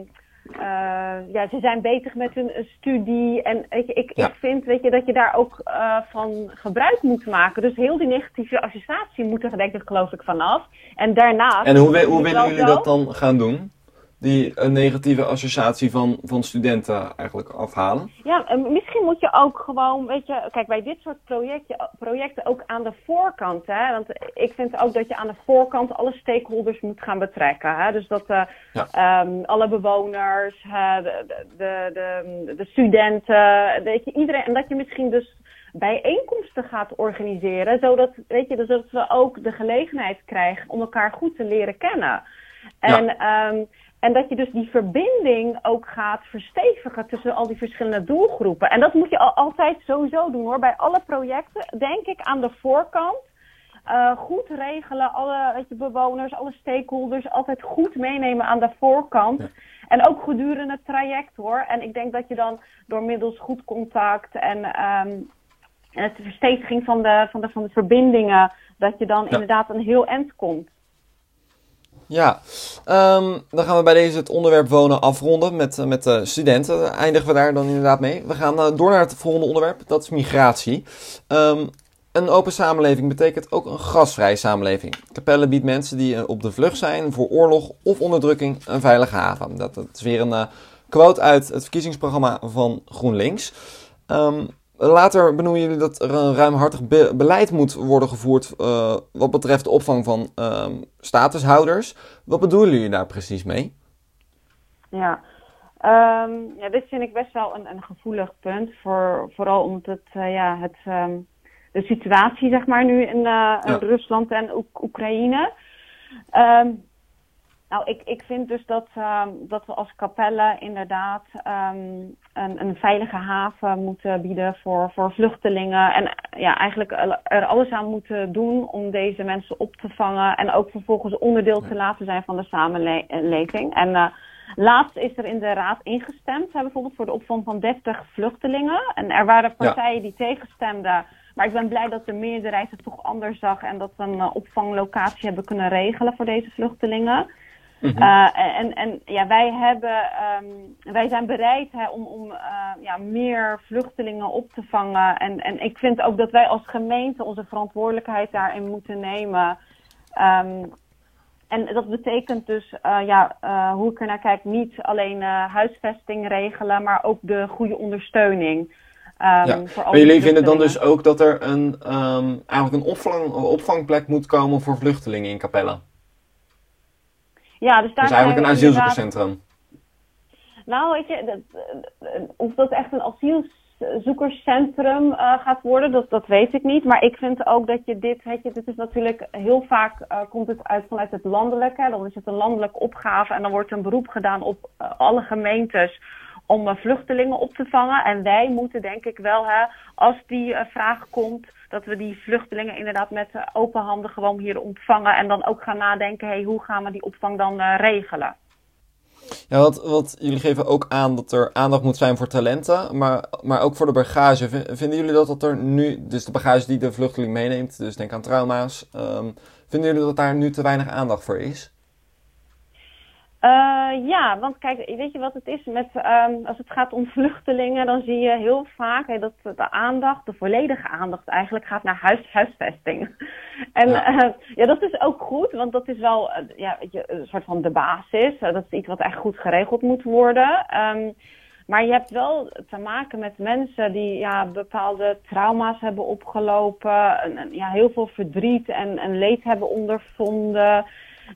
ja, 1.34 1.48
ze 1.50 1.58
zijn 1.62 1.82
bezig 1.82 2.16
met 2.16 2.34
hun 2.34 2.52
studie. 2.78 3.42
En 3.42 3.66
ik, 3.70 3.88
ik, 3.88 4.12
ja. 4.16 4.28
ik 4.28 4.36
vind 4.36 4.66
weet 4.66 4.84
je, 4.84 4.90
dat 4.90 5.06
je 5.06 5.14
daar 5.14 5.36
ook 5.36 5.62
uh, 5.66 5.98
van 6.12 6.52
gebruik 6.54 7.02
moet 7.02 7.26
maken. 7.26 7.62
Dus 7.62 7.76
heel 7.76 7.98
die 7.98 8.08
negatieve 8.08 8.62
associatie 8.62 9.26
moet 9.26 9.44
er 9.44 9.58
denk 9.58 9.74
ik 9.74 9.82
geloof 9.86 10.12
ik 10.12 10.24
vanaf. 10.24 10.62
En 10.96 11.14
daarnaast... 11.14 11.68
En 11.68 11.76
hoe, 11.76 12.04
hoe 12.04 12.24
willen 12.24 12.48
jullie 12.48 12.66
dat 12.66 12.84
dan 12.84 13.14
gaan 13.14 13.38
doen? 13.38 13.72
Die 14.20 14.52
een 14.56 14.72
negatieve 14.72 15.24
associatie 15.24 15.92
van, 15.92 16.18
van 16.24 16.44
studenten 16.44 17.16
eigenlijk 17.16 17.50
afhalen? 17.50 18.12
Ja, 18.24 18.56
misschien 18.56 19.04
moet 19.04 19.20
je 19.20 19.34
ook 19.34 19.60
gewoon, 19.60 20.06
weet 20.06 20.28
je, 20.28 20.50
kijk, 20.52 20.68
bij 20.68 20.84
dit 20.84 20.98
soort 21.00 21.24
projecten, 21.26 21.90
projecten 22.00 22.46
ook 22.46 22.64
aan 22.66 22.84
de 22.84 22.94
voorkant, 23.06 23.66
hè, 23.66 23.92
want 23.92 24.08
ik 24.34 24.54
vind 24.56 24.82
ook 24.82 24.94
dat 24.94 25.08
je 25.08 25.16
aan 25.16 25.28
de 25.28 25.42
voorkant 25.46 25.94
alle 25.94 26.12
stakeholders 26.12 26.82
moet 26.82 27.02
gaan 27.02 27.20
betrekken. 27.20 27.76
Hè, 27.76 27.92
dus 27.92 28.08
dat 28.08 28.24
uh, 28.28 28.42
ja. 28.74 29.22
um, 29.22 29.44
alle 29.46 29.68
bewoners, 29.68 30.64
uh, 30.68 30.98
de, 31.04 31.26
de, 31.58 31.90
de, 31.94 32.54
de, 32.58 32.66
studenten, 32.66 33.84
weet 33.84 34.06
je, 34.06 34.14
iedereen, 34.14 34.44
en 34.44 34.54
dat 34.54 34.68
je 34.68 34.76
misschien 34.76 35.10
dus 35.10 35.36
bijeenkomsten 35.74 36.64
gaat 36.64 36.96
organiseren, 36.96 37.80
zodat, 37.80 38.12
weet 38.28 38.48
je, 38.48 38.56
zodat 38.56 38.92
we 38.92 39.10
ook 39.10 39.44
de 39.44 39.52
gelegenheid 39.52 40.18
krijgen 40.26 40.70
om 40.70 40.82
elkaar 40.82 41.12
goed 41.12 41.36
te 41.36 41.44
leren 41.44 41.78
kennen. 41.78 42.24
En 42.80 43.06
ja. 43.06 43.50
um, 43.50 43.68
en 44.06 44.14
dat 44.14 44.30
je 44.30 44.36
dus 44.36 44.52
die 44.52 44.70
verbinding 44.70 45.60
ook 45.62 45.88
gaat 45.88 46.24
verstevigen 46.24 47.08
tussen 47.08 47.36
al 47.36 47.48
die 47.48 47.58
verschillende 47.58 48.04
doelgroepen. 48.04 48.70
En 48.70 48.80
dat 48.80 48.94
moet 48.94 49.10
je 49.10 49.20
al, 49.20 49.34
altijd 49.34 49.78
sowieso 49.86 50.32
doen 50.32 50.44
hoor. 50.44 50.60
Bij 50.60 50.74
alle 50.78 51.02
projecten 51.06 51.78
denk 51.78 52.06
ik 52.06 52.22
aan 52.22 52.42
de 52.42 52.50
voorkant. 52.62 53.18
uh, 53.88 54.18
goed 54.18 54.50
regelen. 54.50 55.14
Alle 55.14 55.52
weet 55.56 55.70
je, 55.70 55.76
bewoners, 55.76 56.34
alle 56.34 56.52
stakeholders 56.52 57.30
altijd 57.30 57.62
goed 57.62 57.96
meenemen 57.96 58.46
aan 58.46 58.60
de 58.60 58.70
voorkant. 58.80 59.42
En 59.88 60.08
ook 60.08 60.24
gedurende 60.24 60.74
het 60.74 60.86
traject 60.86 61.36
hoor. 61.36 61.66
En 61.68 61.82
ik 61.82 61.94
denk 61.94 62.12
dat 62.12 62.28
je 62.28 62.36
dan 62.36 62.60
door 62.88 63.04
middels 63.04 63.40
goed 63.40 63.64
contact 63.64 64.36
en 64.36 64.84
um, 64.84 65.32
het 65.90 66.14
verstetiging 66.22 66.84
van 66.84 67.02
de, 67.02 67.28
van, 67.32 67.42
de, 67.42 67.50
van 67.50 67.64
de 67.64 67.70
verbindingen, 67.70 68.52
dat 68.78 69.00
je 69.00 69.06
dan 69.06 69.28
inderdaad 69.30 69.70
een 69.70 69.82
heel 69.82 70.06
eind 70.06 70.36
komt. 70.36 70.70
Ja, 72.08 72.42
um, 72.86 73.42
dan 73.52 73.66
gaan 73.66 73.78
we 73.78 73.84
bij 73.84 73.94
deze 73.94 74.18
het 74.18 74.30
onderwerp 74.30 74.70
wonen 74.70 75.02
afronden 75.02 75.56
met, 75.56 75.86
met 75.86 76.04
de 76.04 76.26
studenten. 76.26 76.94
Eindigen 76.94 77.28
we 77.28 77.34
daar 77.34 77.54
dan 77.54 77.68
inderdaad 77.68 78.00
mee. 78.00 78.24
We 78.28 78.34
gaan 78.34 78.60
uh, 78.60 78.68
door 78.76 78.90
naar 78.90 79.00
het 79.00 79.14
volgende 79.14 79.48
onderwerp, 79.48 79.82
dat 79.88 80.04
is 80.04 80.10
migratie. 80.10 80.84
Um, 81.28 81.70
een 82.12 82.30
open 82.30 82.52
samenleving 82.52 83.08
betekent 83.08 83.52
ook 83.52 83.66
een 83.66 83.80
gasvrije 83.80 84.36
samenleving. 84.36 84.96
Capelle 85.14 85.48
biedt 85.48 85.64
mensen 85.64 85.98
die 85.98 86.16
eh, 86.16 86.24
op 86.28 86.42
de 86.42 86.52
vlucht 86.52 86.78
zijn 86.78 87.14
voor 87.14 87.28
oorlog 87.28 87.72
of 87.84 88.00
onderdrukking 88.00 88.58
een 88.66 88.82
veilige 88.82 89.16
haven. 89.16 89.58
Dat, 89.58 89.78
is 89.94 90.02
weer 90.02 90.22
een 90.22 90.48
quote 90.90 91.22
uit 91.22 91.48
het 91.48 91.62
verkiezingsprogramma 91.62 92.40
van 92.44 92.82
GroenLinks. 92.86 93.54
Um, 94.08 94.48
later 94.78 95.36
benoemen 95.36 95.62
jullie 95.62 95.78
dat 95.78 96.02
er 96.02 96.14
een 96.14 96.36
ruimhartig 96.36 96.88
be 96.88 97.12
beleid 97.16 97.52
moet 97.52 97.74
worden 97.74 98.10
gevoerd 98.10 98.54
uh, 98.58 98.96
wat 99.12 99.32
betreft 99.32 99.64
de 99.64 99.70
opvang 99.70 100.04
van 100.04 100.30
um, 100.36 100.84
statushouders. 101.00 101.96
Wat 102.26 102.40
bedoelen 102.40 102.74
jullie 102.74 102.90
daar 102.90 103.06
precies 103.06 103.44
mee? 103.44 103.76
Ja, 104.90 105.22
um, 105.82 106.54
ja 106.58 106.70
dit 106.70 106.84
vind 106.88 107.02
ik 107.02 107.14
best 107.14 107.34
wel 107.34 107.56
een, 107.56 107.66
een 107.70 107.84
gevoelig 107.84 108.32
punt. 108.40 108.70
Voor, 108.82 109.32
vooral 109.36 109.64
omdat 109.64 109.86
het, 109.86 110.24
ja, 110.24 110.58
het 110.58 110.78
de 111.72 111.82
situatie, 111.82 112.50
zeg 112.50 112.66
maar, 112.66 112.86
nu 112.86 113.02
in, 113.02 113.18
uh, 113.18 113.58
in 113.66 113.74
Rusland 113.74 114.32
en 114.32 114.66
Oekraïne. 114.82 115.52
Um, 116.32 116.84
nou, 117.70 117.84
ik, 117.86 118.02
ik 118.06 118.24
vind 118.24 118.48
dus 118.48 118.66
dat, 118.66 118.88
dat 119.40 119.66
we 119.66 119.74
als 119.74 119.96
Capelle 119.96 120.56
inderdaad 120.60 121.24
een, 122.36 122.62
een 122.62 122.76
veilige 122.76 123.16
haven 123.16 123.84
moeten 123.84 124.22
bieden 124.22 124.56
voor, 124.64 124.92
voor 124.94 125.12
vluchtelingen. 125.12 125.94
En 125.94 126.16
ja, 126.38 126.58
eigenlijk 126.58 126.92
er 127.24 127.46
alles 127.46 127.70
aan 127.70 127.90
moeten 127.90 128.32
doen 128.32 128.68
om 128.68 128.92
deze 128.92 129.24
mensen 129.24 129.60
op 129.60 129.76
te 129.76 129.90
vangen. 129.90 130.36
En 130.36 130.52
ook 130.52 130.70
vervolgens 130.70 131.18
onderdeel 131.18 131.62
te 131.62 131.76
laten 131.76 132.06
zijn 132.06 132.24
van 132.24 132.36
de 132.36 132.44
samenleving. 132.44 133.76
En 133.76 133.90
uh, 133.90 134.06
laatst 134.56 134.98
is 134.98 135.18
er 135.18 135.26
in 135.26 135.40
de 135.40 135.54
raad 135.54 135.80
ingestemd, 135.84 136.52
bijvoorbeeld 136.52 136.96
voor 136.96 137.06
de 137.06 137.14
opvang 137.14 137.44
van 137.44 137.60
30 137.60 138.06
vluchtelingen. 138.14 138.92
En 138.94 139.12
er 139.12 139.26
waren 139.26 139.56
partijen 139.56 140.02
die 140.02 140.14
tegenstemden. 140.18 141.06
Maar 141.36 141.46
ik 141.46 141.54
ben 141.54 141.68
blij 141.68 141.90
dat 141.90 142.06
de 142.06 142.14
meerderheid 142.14 142.72
het 142.72 142.84
toch 142.84 143.04
anders 143.04 143.40
zag 143.40 143.62
en 143.62 143.78
dat 143.78 143.92
we 143.98 144.04
een 144.04 144.18
uh, 144.18 144.30
opvanglocatie 144.34 145.26
hebben 145.28 145.46
kunnen 145.46 145.70
regelen 145.70 146.14
voor 146.16 146.26
deze 146.26 146.52
vluchtelingen. 146.52 147.28
Mm 147.80 147.98
en, 147.98 148.74
en 148.74 149.02
ja, 149.06 149.28
wij, 149.28 149.52
hebben, 149.54 150.10
um, 150.42 150.76
wij 150.94 151.10
zijn 151.10 151.26
bereid 151.26 151.72
hè, 151.72 151.90
om, 151.90 152.06
om 152.06 152.32
uh, 152.32 152.38
ja, 152.82 152.98
meer 152.98 153.62
vluchtelingen 153.66 154.32
op 154.32 154.54
te 154.54 154.64
vangen. 154.70 155.18
En, 155.18 155.40
en 155.40 155.64
ik 155.64 155.78
vind 155.78 156.02
ook 156.02 156.18
dat 156.18 156.32
wij 156.32 156.48
als 156.48 156.62
gemeente 156.66 157.24
onze 157.24 157.46
verantwoordelijkheid 157.48 158.32
daarin 158.32 158.68
moeten 158.68 159.00
nemen. 159.00 159.58
Um, 160.20 160.74
en 161.48 161.74
dat 161.74 161.90
betekent 161.90 162.46
dus, 162.48 162.74
uh, 162.86 162.98
ja, 163.06 163.38
hoe 163.74 163.92
ik 163.92 164.00
er 164.00 164.08
naar 164.08 164.20
kijk, 164.20 164.44
niet 164.44 164.74
alleen 164.82 165.22
huisvesting 165.22 166.28
regelen, 166.28 166.84
maar 166.84 167.04
ook 167.04 167.20
de 167.22 167.48
goede 167.48 167.78
ondersteuning. 167.78 168.60
Um, 168.60 169.46
ja. 169.46 169.62
Maar 169.76 169.98
jullie 169.98 170.22
vinden 170.22 170.44
dan 170.44 170.58
dus 170.58 170.80
ook 170.80 171.04
dat 171.04 171.20
er 171.20 171.44
een, 171.44 171.76
eigenlijk 172.48 172.84
een 172.84 172.92
opvang, 172.92 173.34
opvangplek 173.34 174.08
moet 174.08 174.26
komen 174.26 174.62
voor 174.62 174.78
vluchtelingen 174.78 175.30
in 175.30 175.38
Capella? 175.38 175.80
Ja, 177.66 177.82
dus 177.82 177.94
daar 177.94 178.08
dus 178.08 178.16
eigenlijk 178.16 178.46
een 178.46 178.52
asielzoekerscentrum. 178.54 179.42
Nou, 180.66 180.92
weet 180.92 181.08
je, 181.08 181.24
dat, 181.26 181.40
of 182.38 182.56
dat 182.56 182.72
echt 182.72 182.92
een 182.92 183.02
asielzoekerscentrum 183.02 185.12
uh, 185.12 185.18
gaat 185.18 185.62
worden, 185.62 185.92
dat, 185.92 186.10
dat 186.10 186.28
weet 186.28 186.54
ik 186.54 186.64
niet. 186.64 186.84
Maar 186.84 187.04
ik 187.04 187.16
vind 187.16 187.46
ook 187.46 187.68
dat 187.68 187.80
je 187.86 188.00
dit, 188.00 188.24
weet 188.24 188.44
je, 188.44 188.52
dit 188.52 188.68
is 188.68 188.76
natuurlijk 188.76 189.28
heel 189.32 189.66
vaak 189.68 190.06
uh, 190.12 190.20
komt 190.30 190.48
het 190.48 190.64
uit 190.64 190.86
vanuit 190.88 191.12
het 191.12 191.24
landelijke. 191.24 191.90
Dan 191.90 192.06
is 192.06 192.16
het 192.16 192.28
een 192.28 192.34
landelijke 192.34 192.80
opgave 192.80 193.34
en 193.34 193.42
dan 193.42 193.52
wordt 193.52 193.72
een 193.72 193.82
beroep 193.82 194.08
gedaan 194.08 194.42
op 194.42 194.70
uh, 194.82 194.92
alle 194.98 195.22
gemeentes 195.22 196.02
om 196.46 196.78
vluchtelingen 196.78 197.40
op 197.40 197.54
te 197.54 197.66
vangen. 197.66 198.04
En 198.04 198.24
wij 198.24 198.50
moeten 198.50 198.82
denk 198.82 199.06
ik 199.06 199.18
wel, 199.18 199.48
hè, 199.48 199.66
als 199.96 200.16
die 200.28 200.56
vraag 200.56 201.10
komt, 201.10 201.48
dat 201.76 201.86
we 201.86 201.96
die 201.96 202.22
vluchtelingen 202.24 202.78
inderdaad 202.78 203.10
met 203.10 203.30
uh, 203.34 203.42
open 203.54 203.82
handen 203.82 204.10
gewoon 204.10 204.40
hier 204.40 204.60
ontvangen. 204.60 205.16
En 205.16 205.28
dan 205.28 205.46
ook 205.46 205.64
gaan 205.64 205.78
nadenken, 205.78 206.28
hey, 206.28 206.44
hoe 206.44 206.64
gaan 206.64 206.84
we 206.84 206.92
die 206.92 207.04
opvang 207.04 207.38
dan 207.38 207.60
uh, 207.60 207.76
regelen? 207.78 208.36
Ja, 209.48 209.58
wat, 209.58 209.84
wat, 209.84 210.16
jullie 210.20 210.40
geven 210.40 210.66
ook 210.66 210.86
aan 210.90 211.16
dat 211.16 211.32
er 211.32 211.50
aandacht 211.54 211.84
moet 211.84 211.98
zijn 211.98 212.18
voor 212.18 212.28
talenten, 212.28 212.98
maar, 212.98 213.26
maar 213.42 213.62
ook 213.62 213.76
voor 213.76 213.86
de 213.86 213.92
bagage. 213.92 214.50
Vinden 214.76 214.98
jullie 214.98 215.14
dat, 215.14 215.28
dat 215.28 215.44
er 215.44 215.58
nu, 215.58 216.08
dus 216.08 216.26
de 216.26 216.32
bagage 216.32 216.68
die 216.68 216.78
de 216.78 216.92
vluchteling 216.92 217.34
meeneemt, 217.34 217.78
dus 217.78 217.96
denk 217.96 218.14
aan 218.14 218.22
trauma's, 218.22 218.90
um, 218.96 219.34
vinden 219.68 219.90
jullie 219.90 220.06
dat 220.06 220.16
daar 220.16 220.36
nu 220.36 220.52
te 220.52 220.62
weinig 220.62 220.90
aandacht 220.90 221.24
voor 221.24 221.38
is? 221.38 221.75
Uh, 223.46 224.08
ja, 224.08 224.40
want 224.40 224.58
kijk, 224.58 224.78
weet 224.86 225.12
je 225.12 225.20
wat 225.20 225.34
het 225.34 225.48
is 225.48 225.66
met, 225.66 225.88
um, 225.96 226.46
als 226.46 226.58
het 226.58 226.72
gaat 226.72 226.94
om 226.94 227.06
vluchtelingen, 227.06 227.86
dan 227.86 228.02
zie 228.02 228.20
je 228.20 228.38
heel 228.38 228.68
vaak 228.76 229.08
hè, 229.08 229.20
dat 229.20 229.34
de 229.44 229.72
aandacht, 229.72 230.26
de 230.26 230.34
volledige 230.34 230.88
aandacht 230.88 231.28
eigenlijk 231.28 231.66
gaat 231.66 231.84
naar 231.84 232.00
huis, 232.02 232.32
huisvesting. 232.32 233.10
en 233.74 233.90
ja. 233.90 234.24
Uh, 234.24 234.30
ja, 234.56 234.66
dat 234.66 234.82
is 234.82 235.00
ook 235.02 235.22
goed, 235.22 235.52
want 235.52 235.72
dat 235.72 235.88
is 235.88 235.98
wel 235.98 236.30
uh, 236.30 236.58
ja, 236.58 236.78
weet 236.80 236.92
je, 236.92 237.04
een 237.08 237.26
soort 237.26 237.44
van 237.44 237.62
de 237.62 237.70
basis. 237.70 238.40
dat 238.40 238.66
is 238.70 238.78
iets 238.78 238.88
wat 238.88 239.00
echt 239.00 239.18
goed 239.18 239.38
geregeld 239.38 239.82
moet 239.82 240.04
worden. 240.04 240.66
Um, 240.78 241.14
maar 241.68 241.86
je 241.86 241.92
hebt 241.92 242.10
wel 242.10 242.50
te 242.70 242.78
maken 242.78 243.20
met 243.20 243.38
mensen 243.38 243.92
die 243.92 244.18
ja, 244.18 244.46
bepaalde 244.46 245.18
trauma's 245.30 245.80
hebben 245.80 246.06
opgelopen, 246.06 247.22
en, 247.22 247.54
ja, 247.54 247.70
heel 247.70 247.90
veel 247.90 248.08
verdriet 248.08 248.70
en, 248.70 248.98
en 248.98 249.18
leed 249.18 249.44
hebben 249.44 249.70
ondervonden 249.70 250.86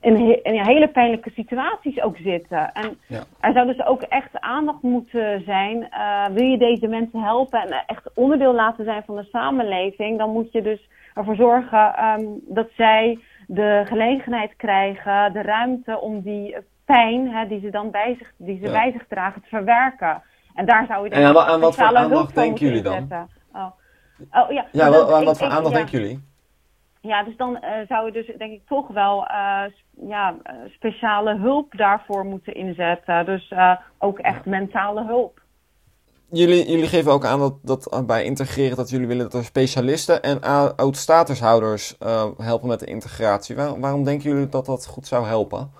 in, 0.00 0.44
in 0.44 0.64
hele 0.64 0.88
pijnlijke 0.88 1.30
situaties 1.30 2.00
ook 2.00 2.16
zitten. 2.16 2.72
En 2.72 2.98
ja. 3.06 3.22
er 3.40 3.52
zou 3.52 3.66
dus 3.66 3.84
ook 3.84 4.02
echt 4.02 4.40
aandacht 4.40 4.82
moeten 4.82 5.42
zijn. 5.44 5.76
Uh, 5.76 6.26
wil 6.34 6.44
je 6.44 6.58
deze 6.58 6.86
mensen 6.86 7.20
helpen 7.20 7.60
en 7.60 7.84
echt 7.86 8.10
onderdeel 8.14 8.54
laten 8.54 8.84
zijn 8.84 9.02
van 9.06 9.16
de 9.16 9.28
samenleving, 9.32 10.18
dan 10.18 10.30
moet 10.30 10.52
je 10.52 10.62
dus 10.62 10.88
ervoor 11.14 11.36
zorgen 11.36 12.04
um, 12.04 12.40
dat 12.48 12.68
zij 12.76 13.18
de 13.46 13.82
gelegenheid 13.84 14.56
krijgen, 14.56 15.32
de 15.32 15.42
ruimte 15.42 16.00
om 16.00 16.20
die 16.20 16.56
pijn 16.84 17.28
hè, 17.28 17.46
die 17.46 17.60
ze 17.60 17.70
dan 17.70 17.90
bij 17.90 18.14
zich, 18.18 18.32
die 18.36 18.58
ze 18.58 18.64
ja. 18.64 18.72
bij 18.72 18.92
zich 18.92 19.06
dragen 19.08 19.42
te 19.42 19.48
verwerken. 19.48 20.22
En 20.54 20.66
daar 20.66 20.86
zou 20.86 21.04
je 21.04 21.10
dan. 21.10 21.18
En 21.18 21.46
aan, 21.46 21.60
wat 21.60 21.74
voor 21.74 21.96
aandacht 21.96 22.34
denken 22.34 22.66
jullie 22.66 22.82
dan? 22.82 23.08
Oh. 23.52 23.66
Oh, 24.30 24.50
ja, 24.50 24.66
ja 24.72 24.90
wat, 24.90 25.24
wat, 25.24 25.38
voor 25.38 25.46
aandacht 25.46 25.74
denken 25.74 26.00
jullie? 26.00 26.28
Ja, 27.02 27.22
dus 27.22 27.36
dan 27.36 27.50
uh, 27.50 27.86
zou 27.88 28.06
je 28.06 28.12
dus 28.12 28.26
denk 28.38 28.52
ik 28.52 28.66
toch 28.66 28.88
wel 28.88 29.28
uh, 29.30 29.62
ja, 30.08 30.36
speciale 30.70 31.36
hulp 31.36 31.76
daarvoor 31.76 32.24
moeten 32.24 32.54
inzetten. 32.54 33.24
Dus 33.24 33.50
uh, 33.50 33.76
ook 33.98 34.18
echt 34.18 34.44
mentale 34.44 35.04
hulp. 35.04 35.40
Jullie, 36.30 36.70
jullie 36.70 36.86
geven 36.86 37.12
ook 37.12 37.24
aan 37.24 37.38
dat, 37.38 37.58
dat 37.62 38.06
bij 38.06 38.24
integreren 38.24 38.76
dat 38.76 38.90
jullie 38.90 39.06
willen 39.06 39.30
dat 39.30 39.34
er 39.34 39.44
specialisten 39.44 40.22
en 40.22 40.40
oud-statushouders 40.76 41.96
helpen 42.36 42.68
met 42.68 42.80
de 42.80 42.86
integratie. 42.86 43.56
Waar, 43.56 43.80
waarom 43.80 44.04
denken 44.04 44.30
jullie 44.30 44.48
dat 44.48 44.66
dat 44.66 44.86
goed 44.86 45.06
zou 45.06 45.26
helpen? 45.26 45.70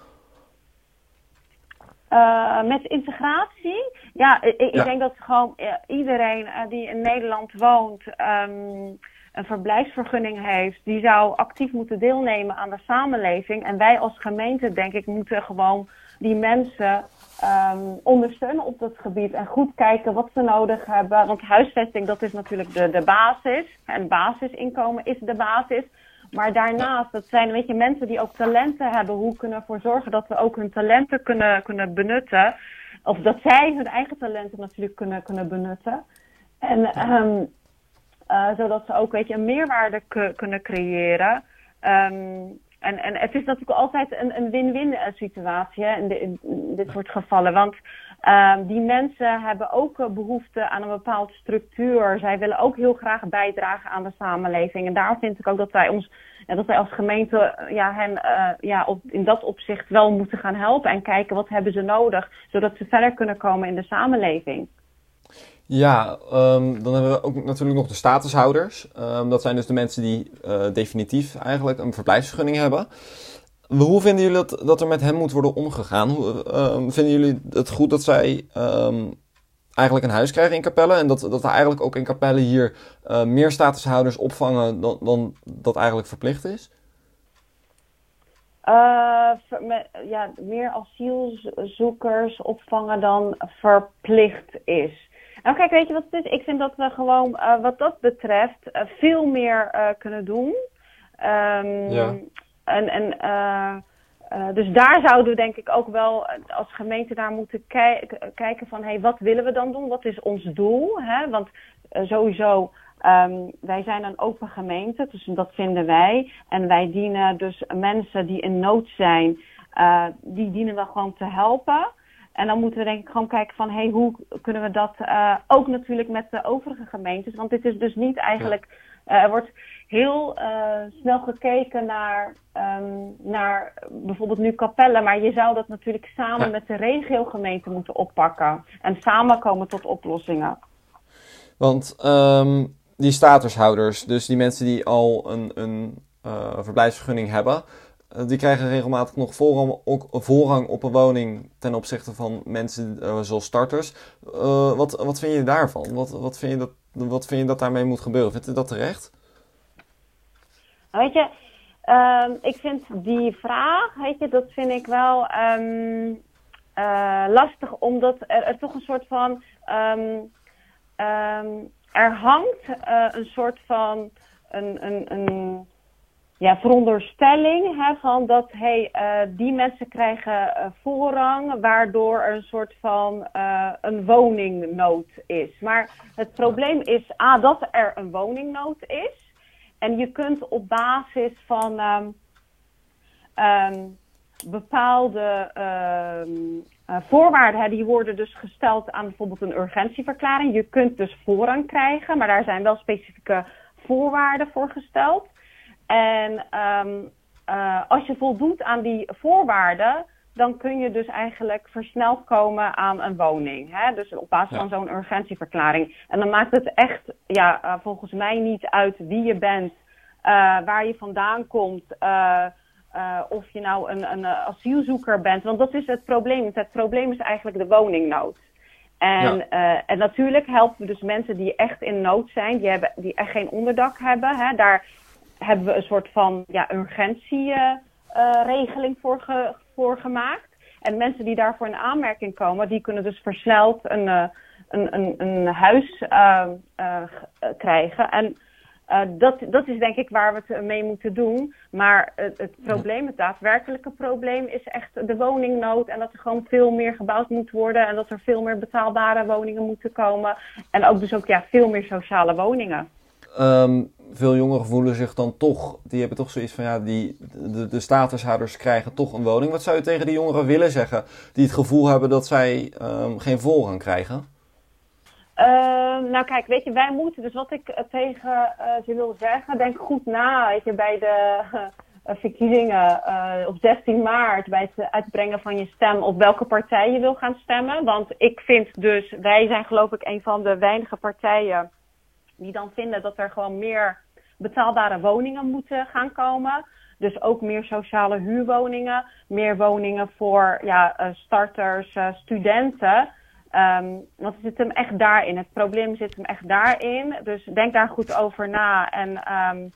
met 2.64 2.82
integratie? 2.82 3.92
Ja, 4.14 4.42
ik, 4.42 4.60
ik 4.60 4.74
ja. 4.74 4.84
denk 4.84 5.00
dat 5.00 5.14
gewoon 5.18 5.54
iedereen 5.86 6.46
die 6.68 6.88
in 6.88 7.00
Nederland 7.00 7.52
woont. 7.52 8.02
Um, 8.06 8.98
een 9.32 9.44
verblijfsvergunning 9.44 10.46
heeft, 10.46 10.80
die 10.84 11.00
zou 11.00 11.36
actief 11.36 11.72
moeten 11.72 11.98
deelnemen 11.98 12.56
aan 12.56 12.70
de 12.70 12.78
samenleving. 12.86 13.64
En 13.64 13.78
wij 13.78 13.98
als 13.98 14.18
gemeente, 14.18 14.72
denk 14.72 14.92
ik, 14.92 15.06
moeten 15.06 15.42
gewoon 15.42 15.88
die 16.18 16.34
mensen 16.34 17.04
um, 17.72 18.00
ondersteunen 18.02 18.64
op 18.64 18.78
dat 18.78 18.98
gebied. 18.98 19.32
En 19.32 19.46
goed 19.46 19.74
kijken 19.74 20.12
wat 20.12 20.30
ze 20.34 20.42
nodig 20.42 20.86
hebben. 20.86 21.26
Want 21.26 21.40
huisvesting, 21.40 22.06
dat 22.06 22.22
is 22.22 22.32
natuurlijk 22.32 22.72
de, 22.72 22.90
de 22.90 23.04
basis. 23.04 23.64
En 23.86 24.08
basisinkomen 24.08 25.04
is 25.04 25.18
de 25.20 25.34
basis. 25.34 25.84
Maar 26.30 26.52
daarnaast, 26.52 27.12
dat 27.12 27.26
zijn 27.26 27.52
weet 27.52 27.66
je, 27.66 27.74
mensen 27.74 28.06
die 28.06 28.20
ook 28.20 28.34
talenten 28.34 28.90
hebben. 28.90 29.14
Hoe 29.14 29.36
kunnen 29.36 29.58
we 29.58 29.62
ervoor 29.62 29.80
zorgen 29.92 30.10
dat 30.10 30.28
we 30.28 30.36
ook 30.36 30.56
hun 30.56 30.70
talenten 30.70 31.22
kunnen, 31.22 31.62
kunnen 31.62 31.94
benutten? 31.94 32.54
Of 33.02 33.18
dat 33.18 33.36
zij 33.42 33.72
hun 33.76 33.86
eigen 33.86 34.18
talenten 34.18 34.60
natuurlijk 34.60 34.96
kunnen, 34.96 35.22
kunnen 35.22 35.48
benutten. 35.48 36.04
En 36.58 37.10
um, 37.12 37.48
uh, 38.30 38.48
zodat 38.56 38.86
ze 38.86 38.94
ook 38.94 39.12
weet 39.12 39.28
je, 39.28 39.34
een 39.34 39.44
meerwaarde 39.44 40.02
kunnen 40.36 40.62
creëren. 40.62 41.42
Um, 41.82 42.58
en, 42.80 43.02
en 43.02 43.16
het 43.16 43.34
is 43.34 43.44
natuurlijk 43.44 43.78
altijd 43.78 44.12
een, 44.20 44.36
een 44.36 44.50
win-win 44.50 44.98
situatie 45.14 45.84
hè, 45.84 45.96
in, 45.96 46.08
de, 46.08 46.20
in, 46.20 46.38
dit 46.76 46.90
soort 46.90 47.08
gevallen. 47.08 47.52
Want 47.52 47.74
um, 48.28 48.66
die 48.66 48.80
mensen 48.80 49.40
hebben 49.40 49.72
ook 49.72 50.14
behoefte 50.14 50.68
aan 50.68 50.82
een 50.82 50.88
bepaalde 50.88 51.32
structuur. 51.32 52.18
Zij 52.18 52.38
willen 52.38 52.58
ook 52.58 52.76
heel 52.76 52.94
graag 52.94 53.28
bijdragen 53.28 53.90
aan 53.90 54.02
de 54.02 54.12
samenleving. 54.18 54.86
En 54.86 54.94
daar 54.94 55.16
vind 55.20 55.38
ik 55.38 55.46
ook 55.46 55.58
dat 55.58 55.70
wij 55.70 55.88
ons 55.88 56.10
En 56.46 56.56
dat 56.56 56.66
wij 56.66 56.78
als 56.78 56.92
gemeente 56.92 57.58
ja, 57.68 57.92
hen 57.94 58.20
ja, 58.60 58.84
op, 58.84 59.00
in 59.06 59.24
dat 59.24 59.44
opzicht 59.44 59.88
wel 59.88 60.10
moeten 60.12 60.38
gaan 60.38 60.54
helpen 60.54 60.90
en 60.90 61.02
kijken 61.02 61.36
wat 61.36 61.48
hebben 61.48 61.72
ze 61.72 61.82
nodig, 61.82 62.30
zodat 62.48 62.76
ze 62.76 62.84
verder 62.84 63.14
kunnen 63.14 63.36
komen 63.36 63.68
in 63.68 63.74
de 63.74 63.82
samenleving. 63.82 64.68
Ja, 65.72 66.18
um, 66.32 66.82
dan 66.82 66.94
hebben 66.94 67.10
we 67.10 67.22
ook 67.22 67.44
natuurlijk 67.44 67.78
nog 67.78 67.86
de 67.86 67.94
statushouders. 67.94 68.88
Um, 68.98 69.30
dat 69.30 69.42
zijn 69.42 69.56
dus 69.56 69.66
de 69.66 69.72
mensen 69.72 70.02
die 70.02 70.30
uh, 70.44 70.72
definitief 70.72 71.34
eigenlijk 71.34 71.78
een 71.78 71.92
verblijfsvergunning 71.92 72.56
hebben. 72.56 72.86
Hoe 73.66 74.00
vinden 74.00 74.24
jullie 74.24 74.44
dat, 74.44 74.62
dat 74.64 74.80
er 74.80 74.86
met 74.86 75.00
hen 75.00 75.14
moet 75.14 75.32
worden 75.32 75.54
omgegaan? 75.54 76.08
Hoe, 76.08 76.54
um, 76.54 76.92
vinden 76.92 77.12
jullie 77.12 77.40
het 77.50 77.70
goed 77.70 77.90
dat 77.90 78.02
zij 78.02 78.46
eigenlijk 79.74 80.06
een 80.06 80.14
huis 80.14 80.30
krijgen 80.32 80.56
in 80.56 80.62
Capelle? 80.62 80.94
En 80.94 81.06
dat, 81.06 81.20
dat 81.20 81.44
er 81.44 81.50
eigenlijk 81.50 81.80
ook 81.80 81.96
in 81.96 82.04
Capelle 82.04 82.40
hier 82.40 82.76
uh, 83.06 83.24
meer 83.24 83.50
statushouders 83.50 84.16
opvangen 84.16 84.80
dan, 84.80 84.98
dan 85.02 85.34
dat 85.44 85.76
eigenlijk 85.76 86.08
verplicht 86.08 86.44
is? 86.44 86.70
Uh, 88.64 89.32
ja, 90.08 90.30
meer 90.40 90.70
asielzoekers 90.70 92.42
opvangen 92.42 93.00
dan 93.00 93.34
verplicht 93.38 94.58
is. 94.64 95.08
Nou 95.42 95.56
kijk, 95.56 95.70
weet 95.70 95.86
je 95.86 95.92
wat 95.92 96.04
het 96.10 96.24
is? 96.24 96.32
Ik 96.32 96.42
vind 96.42 96.58
dat 96.58 96.76
we 96.76 96.90
gewoon 96.90 97.28
uh, 97.30 97.60
wat 97.60 97.78
dat 97.78 98.00
betreft 98.00 98.58
uh, 98.72 98.82
veel 98.98 99.26
meer 99.26 99.68
uh, 99.74 99.88
kunnen 99.98 100.24
doen. 100.24 100.54
Um, 101.22 101.90
ja. 101.90 102.14
En, 102.64 102.88
en 102.88 103.84
dus 104.54 104.72
daar 104.72 105.00
zouden 105.04 105.30
we 105.30 105.34
denk 105.34 105.56
ik 105.56 105.68
ook 105.68 105.88
wel 105.88 106.26
als 106.46 106.74
gemeente 106.74 107.14
naar 107.14 107.30
moeten 107.30 107.64
kij 107.66 108.08
kijken 108.34 108.66
van... 108.66 108.82
hé, 108.82 108.88
hey, 108.88 109.00
wat 109.00 109.18
willen 109.18 109.44
we 109.44 109.52
dan 109.52 109.72
doen? 109.72 109.88
Wat 109.88 110.04
is 110.04 110.20
ons 110.20 110.44
doel? 110.44 111.00
Hè? 111.00 111.28
Want 111.28 111.48
sowieso... 111.90 112.70
Um, 113.06 113.50
wij 113.60 113.82
zijn 113.82 114.04
een 114.04 114.18
open 114.18 114.48
gemeente, 114.48 115.06
dus 115.10 115.24
dat 115.24 115.54
vinden 115.54 115.86
wij. 115.86 116.32
En 116.48 116.68
wij 116.68 116.90
dienen 116.90 117.36
dus 117.36 117.64
mensen 117.74 118.26
die 118.26 118.40
in 118.40 118.58
nood 118.58 118.88
zijn, 118.88 119.40
die 120.20 120.50
dienen 120.50 120.74
we 120.74 120.84
gewoon 120.84 121.14
te 121.14 121.24
helpen. 121.24 121.90
En 122.32 122.46
dan 122.46 122.60
moeten 122.60 122.78
we 122.78 122.84
denk 122.84 123.00
ik 123.00 123.08
gewoon 123.08 123.28
kijken 123.28 123.56
van, 123.56 123.70
hey, 123.70 123.88
hoe 123.88 124.14
kunnen 124.42 124.62
we 124.62 124.70
dat 124.70 124.94
uh, 125.00 125.36
ook 125.46 125.66
natuurlijk 125.66 126.08
met 126.08 126.26
de 126.30 126.44
overige 126.44 126.84
gemeentes. 126.84 127.34
Want 127.34 127.50
dit 127.50 127.64
is 127.64 127.78
dus 127.78 127.94
niet 127.94 128.16
eigenlijk, 128.16 128.66
uh, 129.08 129.22
er 129.22 129.30
wordt 129.30 129.50
heel 129.86 130.38
uh, 130.38 130.72
snel 131.00 131.18
gekeken 131.18 131.84
naar, 131.84 132.32
um, 132.54 133.16
naar 133.18 133.72
bijvoorbeeld 133.90 134.38
nu 134.38 134.54
Capelle. 134.54 135.00
Maar 135.00 135.20
je 135.20 135.32
zou 135.32 135.54
dat 135.54 135.68
natuurlijk 135.68 136.12
samen 136.16 136.46
ja. 136.46 136.52
met 136.52 136.66
de 136.66 136.76
regiogemeente 136.76 137.70
moeten 137.70 137.96
oppakken. 137.96 138.64
En 138.80 138.96
samen 139.00 139.38
komen 139.38 139.68
tot 139.68 139.84
oplossingen. 139.84 140.58
Want 141.56 141.96
um, 142.04 142.76
die 142.96 143.12
statushouders, 143.12 144.04
dus 144.04 144.26
die 144.26 144.36
mensen 144.36 144.66
die 144.66 144.84
al 144.84 145.30
een, 145.30 145.50
een 145.54 146.04
verblijfsvergunning 146.58 147.30
hebben... 147.30 147.62
Eh, 148.10 148.26
die 148.26 148.38
krijgen 148.38 148.68
regelmatig 148.68 149.16
nog 149.16 149.34
voorrang, 150.24 150.66
op 150.68 150.82
een 150.82 150.92
woning 150.92 151.50
ten 151.58 151.74
opzichte 151.74 152.14
van 152.14 152.42
mensen 152.44 152.98
uh, 153.02 153.20
zoals 153.20 153.44
starters. 153.44 153.94
Uh, 154.24 154.72
wat, 154.72 155.04
wat 155.04 155.18
vind 155.20 155.32
je 155.32 155.42
daarvan? 155.42 155.94
Wat, 155.94 156.10
wat, 156.10 156.38
vind 156.38 156.52
je 156.52 156.58
dat, 156.58 156.70
wat 156.92 157.26
vind 157.26 157.40
je 157.40 157.46
dat 157.46 157.58
daarmee 157.58 157.84
moet 157.84 158.00
gebeuren? 158.00 158.32
Vindt 158.32 158.48
u 158.48 158.52
dat 158.52 158.68
terecht? 158.68 159.12
Weet 160.90 161.12
je, 161.12 161.28
uh, 161.84 162.36
ik 162.42 162.56
vind 162.56 162.84
die 162.92 163.36
vraag, 163.36 163.94
weet 163.94 164.18
je, 164.18 164.28
dat 164.28 164.44
vind 164.48 164.70
ik 164.70 164.86
wel 164.86 165.26
um, 165.58 166.22
lastig, 167.32 167.72
omdat 167.78 168.16
er, 168.26 168.42
er, 168.42 168.58
toch 168.58 168.74
een 168.74 168.80
soort 168.80 169.06
van. 169.06 169.42
Um, 169.68 170.32
er 171.92 172.14
hangt 172.16 172.64
een 173.14 173.24
soort 173.24 173.60
van. 173.66 174.10
Een, 174.50 174.86
een, 174.86 175.12
een 175.12 175.66
ja, 176.40 176.56
veronderstelling 176.56 177.76
hè, 177.76 177.94
van 177.94 178.26
dat 178.26 178.52
hey, 178.52 178.90
uh, 178.92 179.36
die 179.36 179.52
mensen 179.52 179.88
krijgen 179.88 180.32
uh, 180.32 180.66
voorrang, 180.82 181.60
waardoor 181.60 182.20
er 182.20 182.34
een 182.34 182.42
soort 182.42 182.74
van 182.80 183.28
uh, 183.36 183.72
een 183.80 184.04
woningnood 184.04 185.08
is. 185.26 185.60
Maar 185.60 185.90
het 186.14 186.34
probleem 186.34 186.80
is 186.80 187.02
A, 187.22 187.38
dat 187.38 187.68
er 187.70 187.92
een 187.94 188.10
woningnood 188.10 188.76
is. 188.86 189.32
En 189.78 189.96
je 189.96 190.12
kunt 190.12 190.48
op 190.48 190.68
basis 190.68 191.32
van 191.46 191.80
um, 191.80 192.14
um, 193.44 193.98
bepaalde 194.50 195.50
um, 196.26 196.64
voorwaarden, 196.86 197.60
hè, 197.60 197.68
die 197.68 197.84
worden 197.84 198.16
dus 198.16 198.34
gesteld 198.34 198.90
aan 198.90 199.04
bijvoorbeeld 199.04 199.42
een 199.42 199.58
urgentieverklaring. 199.58 200.54
Je 200.54 200.62
kunt 200.62 200.96
dus 200.96 201.16
voorrang 201.24 201.66
krijgen, 201.66 202.18
maar 202.18 202.28
daar 202.28 202.44
zijn 202.44 202.62
wel 202.62 202.76
specifieke 202.76 203.44
voorwaarden 203.76 204.48
voor 204.52 204.68
gesteld. 204.68 205.28
En 205.90 206.46
um, 206.60 207.10
uh, 207.50 207.80
als 207.88 208.06
je 208.06 208.16
voldoet 208.16 208.62
aan 208.62 208.82
die 208.82 209.08
voorwaarden, 209.20 210.04
dan 210.34 210.56
kun 210.56 210.78
je 210.78 210.90
dus 210.90 211.06
eigenlijk 211.06 211.68
versneld 211.70 212.24
komen 212.24 212.76
aan 212.76 213.00
een 213.00 213.16
woning. 213.16 213.68
Hè? 213.72 213.94
Dus 213.94 214.14
op 214.14 214.28
basis 214.28 214.50
ja. 214.50 214.58
van 214.58 214.68
zo'n 214.68 214.94
urgentieverklaring. 214.96 216.04
En 216.08 216.18
dan 216.18 216.30
maakt 216.30 216.56
het 216.56 216.74
echt, 216.74 217.12
ja, 217.26 217.60
uh, 217.64 217.74
volgens 217.82 218.12
mij 218.12 218.38
niet 218.38 218.66
uit 218.66 218.96
wie 218.98 219.22
je 219.22 219.34
bent, 219.34 219.72
uh, 219.72 220.60
waar 220.64 220.86
je 220.86 220.94
vandaan 220.98 221.46
komt. 221.46 221.84
of 223.28 223.50
je 223.52 223.60
nou 223.60 223.90
een, 223.90 224.12
een 224.12 224.26
asielzoeker 224.26 225.20
bent. 225.20 225.42
Want 225.42 225.58
dat 225.58 225.74
is 225.74 225.86
het 225.86 226.04
probleem. 226.04 226.50
Het 226.54 226.70
probleem 226.72 227.12
is 227.12 227.18
eigenlijk 227.18 227.58
de 227.58 227.66
woningnood. 227.66 228.38
En, 228.98 229.36
ja. 229.50 229.82
en 229.86 229.98
natuurlijk 229.98 230.46
helpen 230.46 230.76
we 230.78 230.86
dus 230.86 231.00
mensen 231.00 231.36
die 231.36 231.56
echt 231.56 231.82
in 231.82 232.00
nood 232.00 232.30
zijn, 232.30 232.58
die, 232.58 232.68
hebben, 232.68 232.92
die 232.96 233.14
echt 233.14 233.30
geen 233.30 233.50
onderdak 233.50 233.98
hebben. 233.98 234.36
Hè? 234.36 234.56
Daar 234.56 234.84
hebben 235.44 235.66
we 235.66 235.74
een 235.74 235.82
soort 235.82 236.08
van 236.12 236.44
ja, 236.48 236.72
urgentieregeling 236.72 238.96
uh, 238.96 239.00
voor, 239.00 239.20
ge, 239.20 239.54
voor 239.74 239.98
gemaakt. 239.98 240.48
En 240.80 240.96
mensen 240.96 241.24
die 241.24 241.34
daarvoor 241.34 241.66
in 241.66 241.74
aanmerking 241.74 242.34
komen, 242.34 242.68
die 242.68 242.80
kunnen 242.80 243.02
dus 243.02 243.20
versneld 243.22 243.80
een, 243.82 244.06
uh, 244.06 244.24
een, 244.68 244.94
een, 244.94 245.14
een 245.18 245.46
huis 245.46 246.04
krijgen. 247.58 248.10
En 248.10 248.36
dat, 249.18 249.38
dat 249.50 249.68
is 249.68 249.78
denk 249.78 249.96
ik 249.96 250.08
waar 250.08 250.34
we 250.34 250.42
het 250.46 250.64
mee 250.64 250.84
moeten 250.84 251.14
doen. 251.14 251.54
Maar 251.70 252.12
het, 252.16 252.38
het 252.38 252.54
probleem, 252.64 253.06
het 253.06 253.16
daadwerkelijke 253.16 253.90
probleem, 253.90 254.46
is 254.46 254.64
echt 254.64 255.06
de 255.06 255.16
woningnood. 255.16 255.88
En 255.88 255.98
dat 255.98 256.12
er 256.12 256.18
gewoon 256.18 256.46
veel 256.48 256.70
meer 256.70 256.94
gebouwd 256.94 257.28
moet 257.28 257.50
worden. 257.50 257.86
En 257.86 257.94
dat 257.94 258.10
er 258.10 258.20
veel 258.20 258.42
meer 258.42 258.58
betaalbare 258.58 259.26
woningen 259.26 259.62
moeten 259.62 259.92
komen. 259.92 260.36
En 260.70 260.84
ook 260.84 261.00
dus 261.00 261.14
ook 261.14 261.26
ja, 261.26 261.44
veel 261.50 261.68
meer 261.68 261.84
sociale 261.84 262.34
woningen. 262.34 262.88
Um, 263.40 263.92
veel 264.12 264.36
jongeren 264.36 264.66
voelen 264.66 264.94
zich 264.94 265.14
dan 265.14 265.36
toch, 265.36 265.78
die 265.82 266.00
hebben 266.00 266.18
toch 266.18 266.30
zoiets 266.30 266.52
van 266.52 266.64
ja, 266.64 266.78
die, 266.78 267.16
de, 267.32 267.68
de 267.68 267.80
statushouders 267.80 268.56
krijgen 268.56 268.94
toch 268.94 269.12
een 269.12 269.22
woning. 269.22 269.50
Wat 269.50 269.62
zou 269.62 269.76
je 269.76 269.82
tegen 269.82 270.06
die 270.06 270.14
jongeren 270.14 270.46
willen 270.46 270.70
zeggen 270.70 271.04
die 271.32 271.44
het 271.44 271.54
gevoel 271.54 271.86
hebben 271.86 272.08
dat 272.08 272.26
zij 272.26 272.72
um, 272.82 273.18
geen 273.18 273.38
voorrang 273.38 273.78
krijgen? 273.78 274.28
Uh, 275.36 275.46
nou 276.10 276.24
kijk, 276.24 276.46
weet 276.46 276.64
je, 276.64 276.72
wij 276.72 276.92
moeten, 276.92 277.22
dus 277.22 277.32
wat 277.32 277.52
ik 277.52 277.68
uh, 277.68 277.76
tegen 277.90 278.54
uh, 278.60 278.66
ze 278.84 278.94
wil 278.94 279.16
zeggen, 279.18 279.58
denk 279.58 279.78
goed 279.78 280.06
na, 280.06 280.50
je, 280.64 280.72
bij 280.72 280.98
de 280.98 281.40
verkiezingen 282.04 283.02
op 283.46 283.56
16 283.60 284.02
maart, 284.02 284.48
bij 284.48 284.70
het 284.74 284.90
uitbrengen 284.90 285.40
van 285.40 285.56
je 285.56 285.66
stem, 285.74 286.02
op 286.02 286.18
welke 286.18 286.44
partij 286.44 286.92
je 286.92 286.98
wil 286.98 287.14
gaan 287.14 287.36
stemmen. 287.42 287.84
Want 287.84 288.08
ik 288.16 288.40
vind 288.40 288.80
dus, 288.80 289.14
wij 289.20 289.46
zijn 289.46 289.64
geloof 289.64 289.92
ik 289.92 290.06
een 290.06 290.22
van 290.22 290.42
de 290.42 290.58
weinige 290.58 290.96
partijen 290.96 291.70
die 292.40 292.52
dan 292.52 292.70
vinden 292.74 293.02
dat 293.02 293.18
er 293.18 293.30
gewoon 293.30 293.58
meer 293.58 293.98
betaalbare 294.38 295.00
woningen 295.00 295.46
moeten 295.46 295.86
gaan 295.86 296.12
komen. 296.12 296.64
Dus 296.98 297.22
ook 297.22 297.40
meer 297.40 297.64
sociale 297.64 298.18
huurwoningen, 298.18 299.04
meer 299.28 299.56
woningen 299.56 300.10
voor 300.16 300.60
ja, 300.64 301.00
uh, 301.00 301.06
starters, 301.14 301.94
uh, 301.94 302.14
studenten. 302.14 303.08
Um, 303.52 304.04
want 304.16 304.34
het 304.34 304.42
zit 304.42 304.58
hem 304.58 304.70
echt 304.70 304.98
daarin. 304.98 305.36
Het 305.36 305.52
probleem 305.52 305.96
zit 305.96 306.16
hem 306.16 306.24
echt 306.24 306.48
daarin. 306.48 307.16
Dus 307.22 307.44
denk 307.44 307.72
daar 307.72 307.88
goed 307.88 308.16
over 308.16 308.48
na. 308.48 308.90
En, 308.90 309.10
um, 309.10 309.72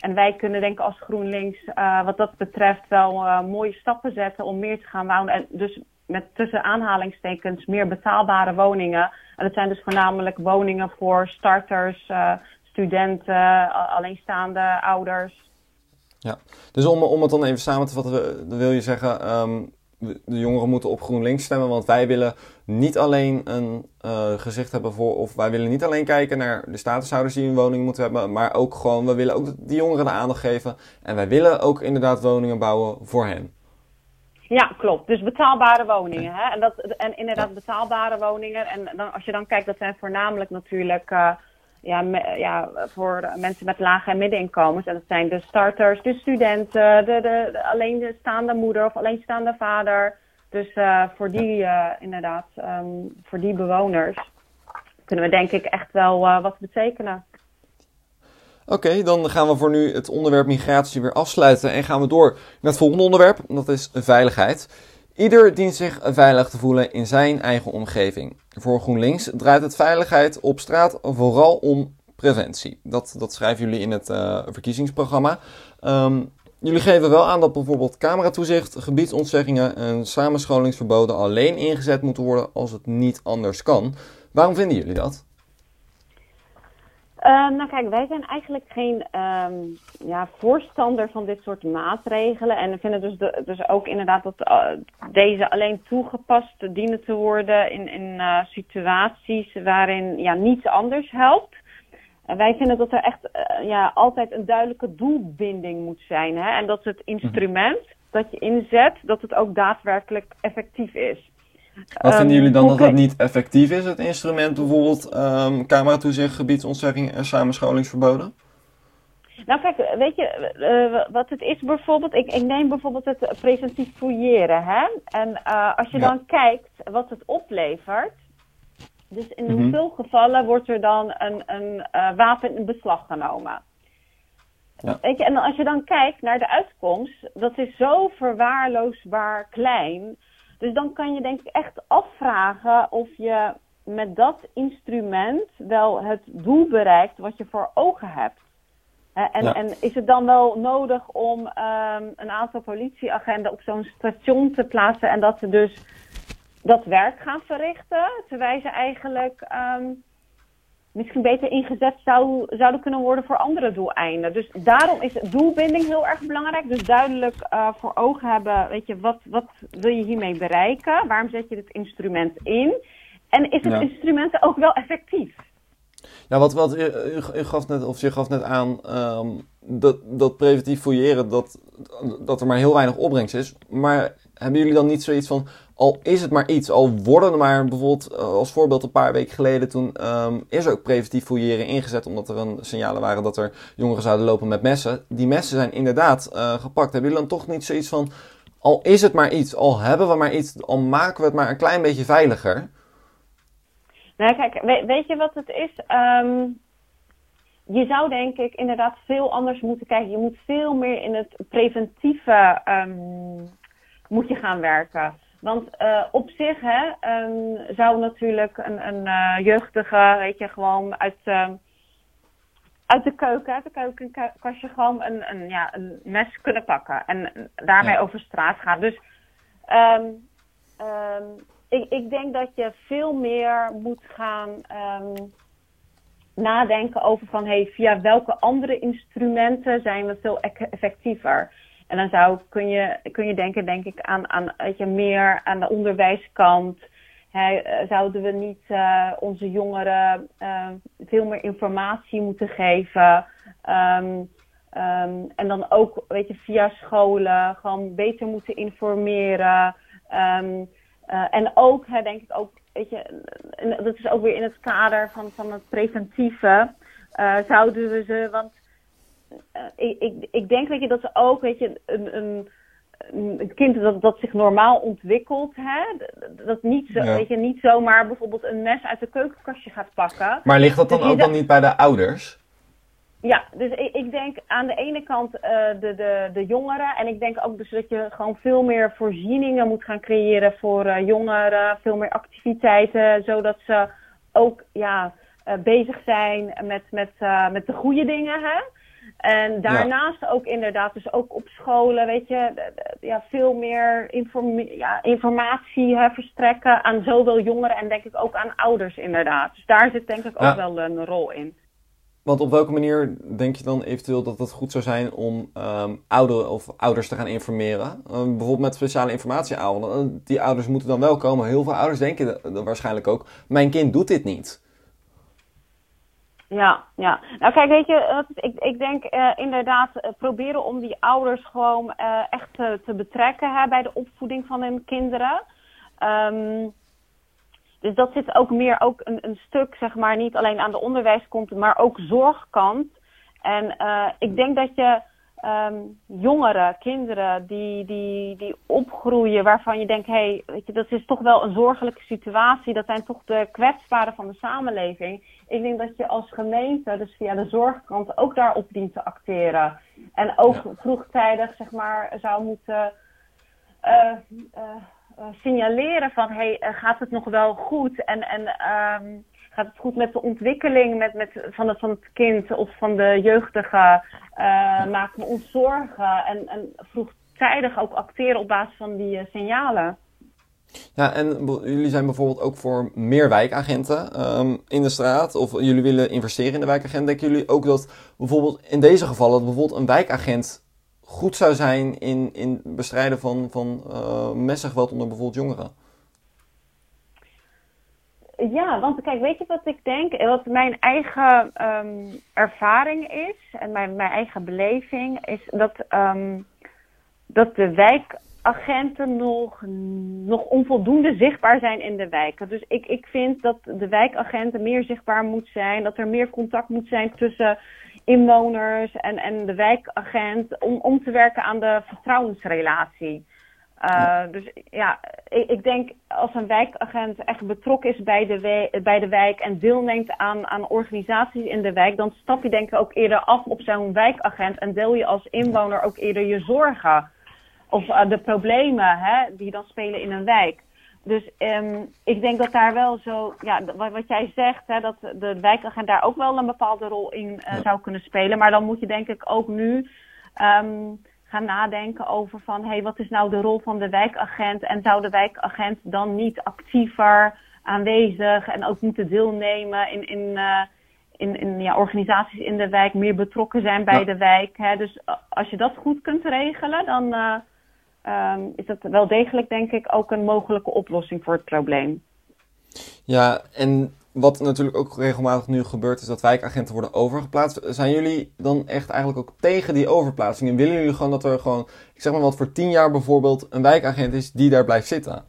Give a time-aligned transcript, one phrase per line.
[0.00, 4.44] en wij kunnen denk ik als GroenLinks uh, wat dat betreft wel mooie stappen zetten
[4.44, 5.34] om meer te gaan wonen.
[5.34, 9.10] En dus met tussen aanhalingstekens meer betaalbare woningen.
[9.36, 15.44] En dat zijn dus voornamelijk woningen voor starters, uh, studenten, alleenstaande ouders.
[16.18, 16.38] Ja,
[16.72, 20.68] dus om, om het dan even samen te vatten, wil je zeggen, um, de jongeren
[20.68, 25.34] moeten op GroenLinks stemmen, want wij willen niet alleen een uh, gezicht hebben voor, of
[25.34, 28.74] wij willen niet alleen kijken naar de statushouders die een woning moeten hebben, maar ook
[28.74, 32.58] gewoon, we willen ook die jongeren de aandacht geven en wij willen ook inderdaad woningen
[32.58, 33.55] bouwen voor hen.
[34.48, 35.06] Ja, klopt.
[35.06, 36.34] Dus betaalbare woningen.
[36.34, 36.52] Hè?
[36.52, 38.66] En, dat, en inderdaad betaalbare woningen.
[38.66, 41.30] En dan, als je dan kijkt, dat zijn voornamelijk natuurlijk uh,
[41.80, 42.00] ja,
[42.36, 44.86] ja, voor mensen met lage en middeninkomens.
[44.86, 50.16] En dat zijn de starters, de studenten, de, de, de alleenstaande moeder of alleenstaande vader.
[50.50, 54.16] Dus uh, voor die uh, inderdaad, um, voor die bewoners
[55.04, 57.24] kunnen we denk ik echt wel wat betekenen.
[58.66, 62.32] Oké, dan gaan we voor nu het onderwerp migratie weer afsluiten en gaan we door
[62.32, 63.38] naar het volgende onderwerp.
[63.48, 64.68] Dat is veiligheid.
[65.14, 68.36] Ieder dient zich veilig te voelen in zijn eigen omgeving.
[68.48, 72.80] Voor GroenLinks draait het veiligheid op straat vooral om preventie.
[72.82, 75.38] Dat, dat schrijven jullie in het uh, verkiezingsprogramma.
[75.80, 82.48] Um, jullie geven wel aan dat bijvoorbeeld cameratoezicht, gebiedsontzeggingen en samenscholingsverboden alleen ingezet moeten worden
[82.52, 83.94] als het niet anders kan.
[84.32, 85.24] Waarom vinden jullie dat?
[87.26, 92.56] Uh, nou kijk, wij zijn eigenlijk geen um, ja, voorstander van dit soort maatregelen.
[92.56, 94.66] En we vinden dus, de, dus ook inderdaad dat uh,
[95.12, 101.56] deze alleen toegepast dienen te worden in, in uh, situaties waarin ja, niets anders helpt.
[102.26, 103.28] wij vinden dat er echt
[103.62, 106.36] ja, altijd een duidelijke doelbinding moet zijn.
[106.36, 106.50] Hè?
[106.50, 111.30] En dat het instrument dat je inzet, dat het ook daadwerkelijk effectief is.
[112.00, 117.12] Wat vinden jullie dan dat dat niet effectief is, het instrument bijvoorbeeld um, cameratoezicht, gebiedsontzegging
[117.12, 118.34] en samenscholingsverboden?
[119.46, 122.14] Nou kijk, weet je uh, wat het is bijvoorbeeld?
[122.14, 124.64] Ik, ik neem bijvoorbeeld het preventief fouilleren.
[124.64, 124.86] Hè?
[125.04, 126.08] En uh, als je ja.
[126.08, 128.12] dan kijkt wat het oplevert.
[129.08, 129.62] Dus in mm-hmm.
[129.62, 133.62] hoeveel gevallen wordt er dan een, een uh, wapen in beslag genomen?
[134.78, 134.98] Ja.
[135.00, 140.16] Weet je, en als je dan kijkt naar de uitkomst, dat is zo verwaarloosbaar klein.
[140.58, 143.52] Dus dan kan je denk ik echt afvragen of je
[143.84, 148.40] met dat instrument wel het doel bereikt wat je voor ogen hebt.
[149.12, 149.54] En, ja.
[149.54, 154.64] en is het dan wel nodig om um, een aantal politieagenten op zo'n station te
[154.64, 155.84] plaatsen en dat ze dus
[156.62, 159.46] dat werk gaan verrichten, terwijl ze eigenlijk
[159.78, 160.02] um,
[160.96, 164.32] misschien beter ingezet zou, zouden kunnen worden voor andere doeleinden.
[164.32, 166.68] Dus daarom is doelbinding heel erg belangrijk.
[166.68, 171.06] Dus duidelijk uh, voor ogen hebben, weet je, wat, wat wil je hiermee bereiken?
[171.08, 172.74] Waarom zet je dit instrument in?
[173.28, 173.80] En is het ja.
[173.80, 175.34] instrument ook wel effectief?
[176.28, 178.80] Ja, wat, wat u gaf net, of je gaf net aan,
[179.18, 181.60] um, dat, dat preventief fouilleren, dat,
[182.20, 183.54] dat er maar heel weinig opbrengst is.
[183.68, 187.38] Maar hebben jullie dan niet zoiets van, al is het maar iets, al worden er
[187.38, 191.24] maar bijvoorbeeld uh, als voorbeeld een paar weken geleden toen um, is er ook preventief
[191.24, 195.04] fouilleren ingezet omdat er een signalen waren dat er jongeren zouden lopen met messen.
[195.08, 196.92] Die messen zijn inderdaad uh, gepakt.
[196.92, 198.08] Hebben jullie dan toch niet zoiets van,
[198.58, 201.50] al is het maar iets, al hebben we maar iets, al maken we het maar
[201.50, 202.70] een klein beetje veiliger?
[204.16, 205.70] Nou kijk, weet, je wat het is?
[206.22, 206.60] Um,
[207.64, 210.10] je zou denk ik inderdaad veel anders moeten kijken.
[210.10, 213.48] Je moet veel meer in het preventieve um,
[214.08, 215.14] moet je gaan werken.
[215.40, 216.86] Want uh, op zich hè,
[217.22, 221.48] um, zou natuurlijk een, een uh, jeugdige, weet je, gewoon uit, uh,
[222.86, 227.06] uit de keuken, uit de keukenkastje gewoon een, een, ja, een mes kunnen pakken.
[227.06, 228.00] En daarmee ja.
[228.00, 228.80] over straat gaan.
[228.80, 229.00] Dus
[229.72, 230.28] um,
[230.86, 234.62] um, ik, ik denk dat je veel meer moet gaan
[236.34, 241.52] nadenken over van hey, via welke andere instrumenten zijn we veel effectiever.
[241.86, 245.40] En dan zou, kun, je, kun je denken, denk ik, aan, aan weet je, meer
[245.44, 246.78] aan de onderwijskant.
[247.30, 250.68] He, zouden we niet uh, onze jongeren uh,
[251.00, 253.26] veel meer informatie moeten geven?
[253.68, 254.30] Um,
[254.82, 259.76] um, en dan ook, weet je, via scholen gewoon beter moeten informeren.
[260.12, 260.66] Uh,
[261.30, 263.22] en ook, hè, denk ik ook, weet je,
[263.82, 266.70] dat is ook weer in het kader van, van het preventieve.
[267.48, 268.52] zouden we ze, want
[269.76, 272.48] ik, ik, ik denk weet je, dat ze ook, weet je, een, een,
[273.38, 276.06] een kind dat, dat zich normaal ontwikkelt, hè,
[276.44, 277.16] dat niet, zo, ja.
[277.16, 280.40] weet je, niet zomaar bijvoorbeeld een mes uit de keukenkastje gaat pakken.
[280.44, 282.44] Maar ligt dat dan dus ook dan niet bij de ouders?
[283.20, 285.40] Ja, dus ik, ik denk aan de ene kant uh,
[285.80, 286.96] de, de, de jongeren.
[286.96, 290.86] En ik denk ook dus dat je gewoon veel meer voorzieningen moet gaan creëren voor
[290.86, 291.78] uh, jongeren.
[291.82, 293.88] Veel meer activiteiten, zodat ze
[294.32, 295.12] ook ja,
[295.48, 297.10] uh, bezig zijn met, met,
[297.52, 298.40] met de goede dingen.
[298.42, 298.60] Hè?
[299.16, 300.28] En daarnaast ja.
[300.28, 302.52] ook inderdaad, dus ook op scholen, weet je,
[303.00, 308.34] ja, veel meer inform ja, informatie hè, verstrekken aan zowel jongeren en denk ik ook
[308.34, 309.54] aan ouders inderdaad.
[309.54, 311.56] Dus daar zit denk ik ook wel een rol in.
[312.22, 316.02] Want op welke manier denk je dan eventueel dat het goed zou zijn om um,
[316.08, 318.02] ouderen of ouders te gaan informeren?
[318.10, 320.20] Um, bijvoorbeeld met speciale informatieavonden.
[320.24, 321.46] Die ouders moeten dan wel komen.
[321.46, 324.65] Heel veel ouders denken waarschijnlijk ook, mijn kind doet dit niet.
[326.48, 327.20] Ja, ja.
[327.38, 331.94] Nou kijk, weet je, ik, ik denk uh, inderdaad uh, proberen om die ouders gewoon
[331.96, 335.42] uh, echt te, te betrekken hè, bij de opvoeding van hun kinderen.
[335.98, 336.72] Um,
[337.80, 340.80] dus dat zit ook meer ook een, een stuk, zeg maar, niet alleen aan de
[340.80, 342.86] onderwijskant, maar ook zorgkant.
[343.40, 343.76] En
[344.18, 345.00] ik denk dat je
[345.44, 350.90] um, jongeren, kinderen die, die, die opgroeien, waarvan je denkt, hé, hey, weet je, dat
[350.90, 352.74] is toch wel een zorgelijke situatie.
[352.74, 355.42] Dat zijn toch de kwetsbaren van de samenleving.
[355.48, 359.78] Ik denk dat je als gemeente, dus via de zorgkant, ook daarop dient te acteren.
[360.14, 360.70] En ook ja.
[360.76, 362.92] vroegtijdig, zeg maar, zou moeten
[363.84, 364.12] uh,
[364.56, 368.04] uh, signaleren van, hé, hey, gaat het nog wel goed?
[368.04, 368.40] En, en
[369.02, 369.24] um,
[369.56, 372.96] gaat het goed met de ontwikkeling met, met, van, het, van het kind of van
[372.96, 374.02] de jeugdige?
[374.38, 379.24] Uh, maken we ons zorgen en, en vroegtijdig ook acteren op basis van die uh,
[379.32, 379.96] signalen.
[380.94, 381.26] Ja, en
[381.62, 386.54] jullie zijn bijvoorbeeld ook voor meer wijkagenten um, in de straat, of jullie willen investeren
[386.54, 387.06] in de wijkagent.
[387.06, 390.64] Denken jullie ook dat bijvoorbeeld in deze gevallen bijvoorbeeld een wijkagent
[391.00, 395.85] goed zou zijn in, in bestrijden van, van uh, onder bijvoorbeeld jongeren?
[398.50, 400.22] Ja, want kijk, weet je wat ik denk?
[400.22, 406.46] Wat mijn eigen um, ervaring is en mijn, mijn eigen beleving is dat, um,
[407.26, 409.62] dat de wijkagenten nog,
[410.26, 412.48] nog onvoldoende zichtbaar zijn in de wijken.
[412.48, 416.68] Dus ik, ik vind dat de wijkagenten meer zichtbaar moet zijn, dat er meer contact
[416.68, 417.58] moet zijn tussen
[418.04, 423.26] inwoners en, en de wijkagent om, om te werken aan de vertrouwensrelatie.
[423.84, 428.80] Uh, Dus ja, ik, ik, denk als een wijkagent echt betrokken is bij de, we,
[428.82, 432.68] bij de wijk en deelneemt aan, aan organisaties in de wijk, dan stap je denk
[432.72, 436.40] ik ook eerder af op zo'n wijkagent en deel je als inwoner ook eerder je
[436.40, 437.10] zorgen.
[437.70, 440.60] Of uh, de problemen hè, die dan spelen in een wijk.
[441.04, 444.96] Dus um, ik denk dat daar wel zo, ja, wat, wat jij zegt, hè, dat
[445.00, 447.62] de wijkagent daar ook wel een bepaalde rol in uh, ja.
[447.62, 448.38] zou kunnen spelen.
[448.38, 449.88] Maar dan moet je denk ik ook nu
[450.60, 454.62] um, gaan nadenken over van, hé, hey, wat is nou de rol van de wijkagent?
[454.62, 460.62] En zou de wijkagent dan niet actiever aanwezig en ook moeten deelnemen in, in, uh,
[461.16, 464.04] in, in ja, organisaties in de wijk, meer betrokken zijn bij ja.
[464.04, 464.56] de wijk?
[464.56, 464.76] Hè?
[464.76, 467.34] Dus als je dat goed kunt regelen, dan uh,
[468.34, 472.02] um, is dat wel degelijk, denk ik, ook een mogelijke oplossing voor het probleem.
[473.04, 477.60] Ja, en wat natuurlijk ook regelmatig nu gebeurt, is dat wijkagenten worden overgeplaatst.
[477.62, 480.50] Zijn jullie dan echt eigenlijk ook tegen die overplaatsing?
[480.50, 483.46] En willen jullie gewoon dat er gewoon, ik zeg maar wat voor tien jaar bijvoorbeeld,
[483.50, 485.24] een wijkagent is die daar blijft zitten?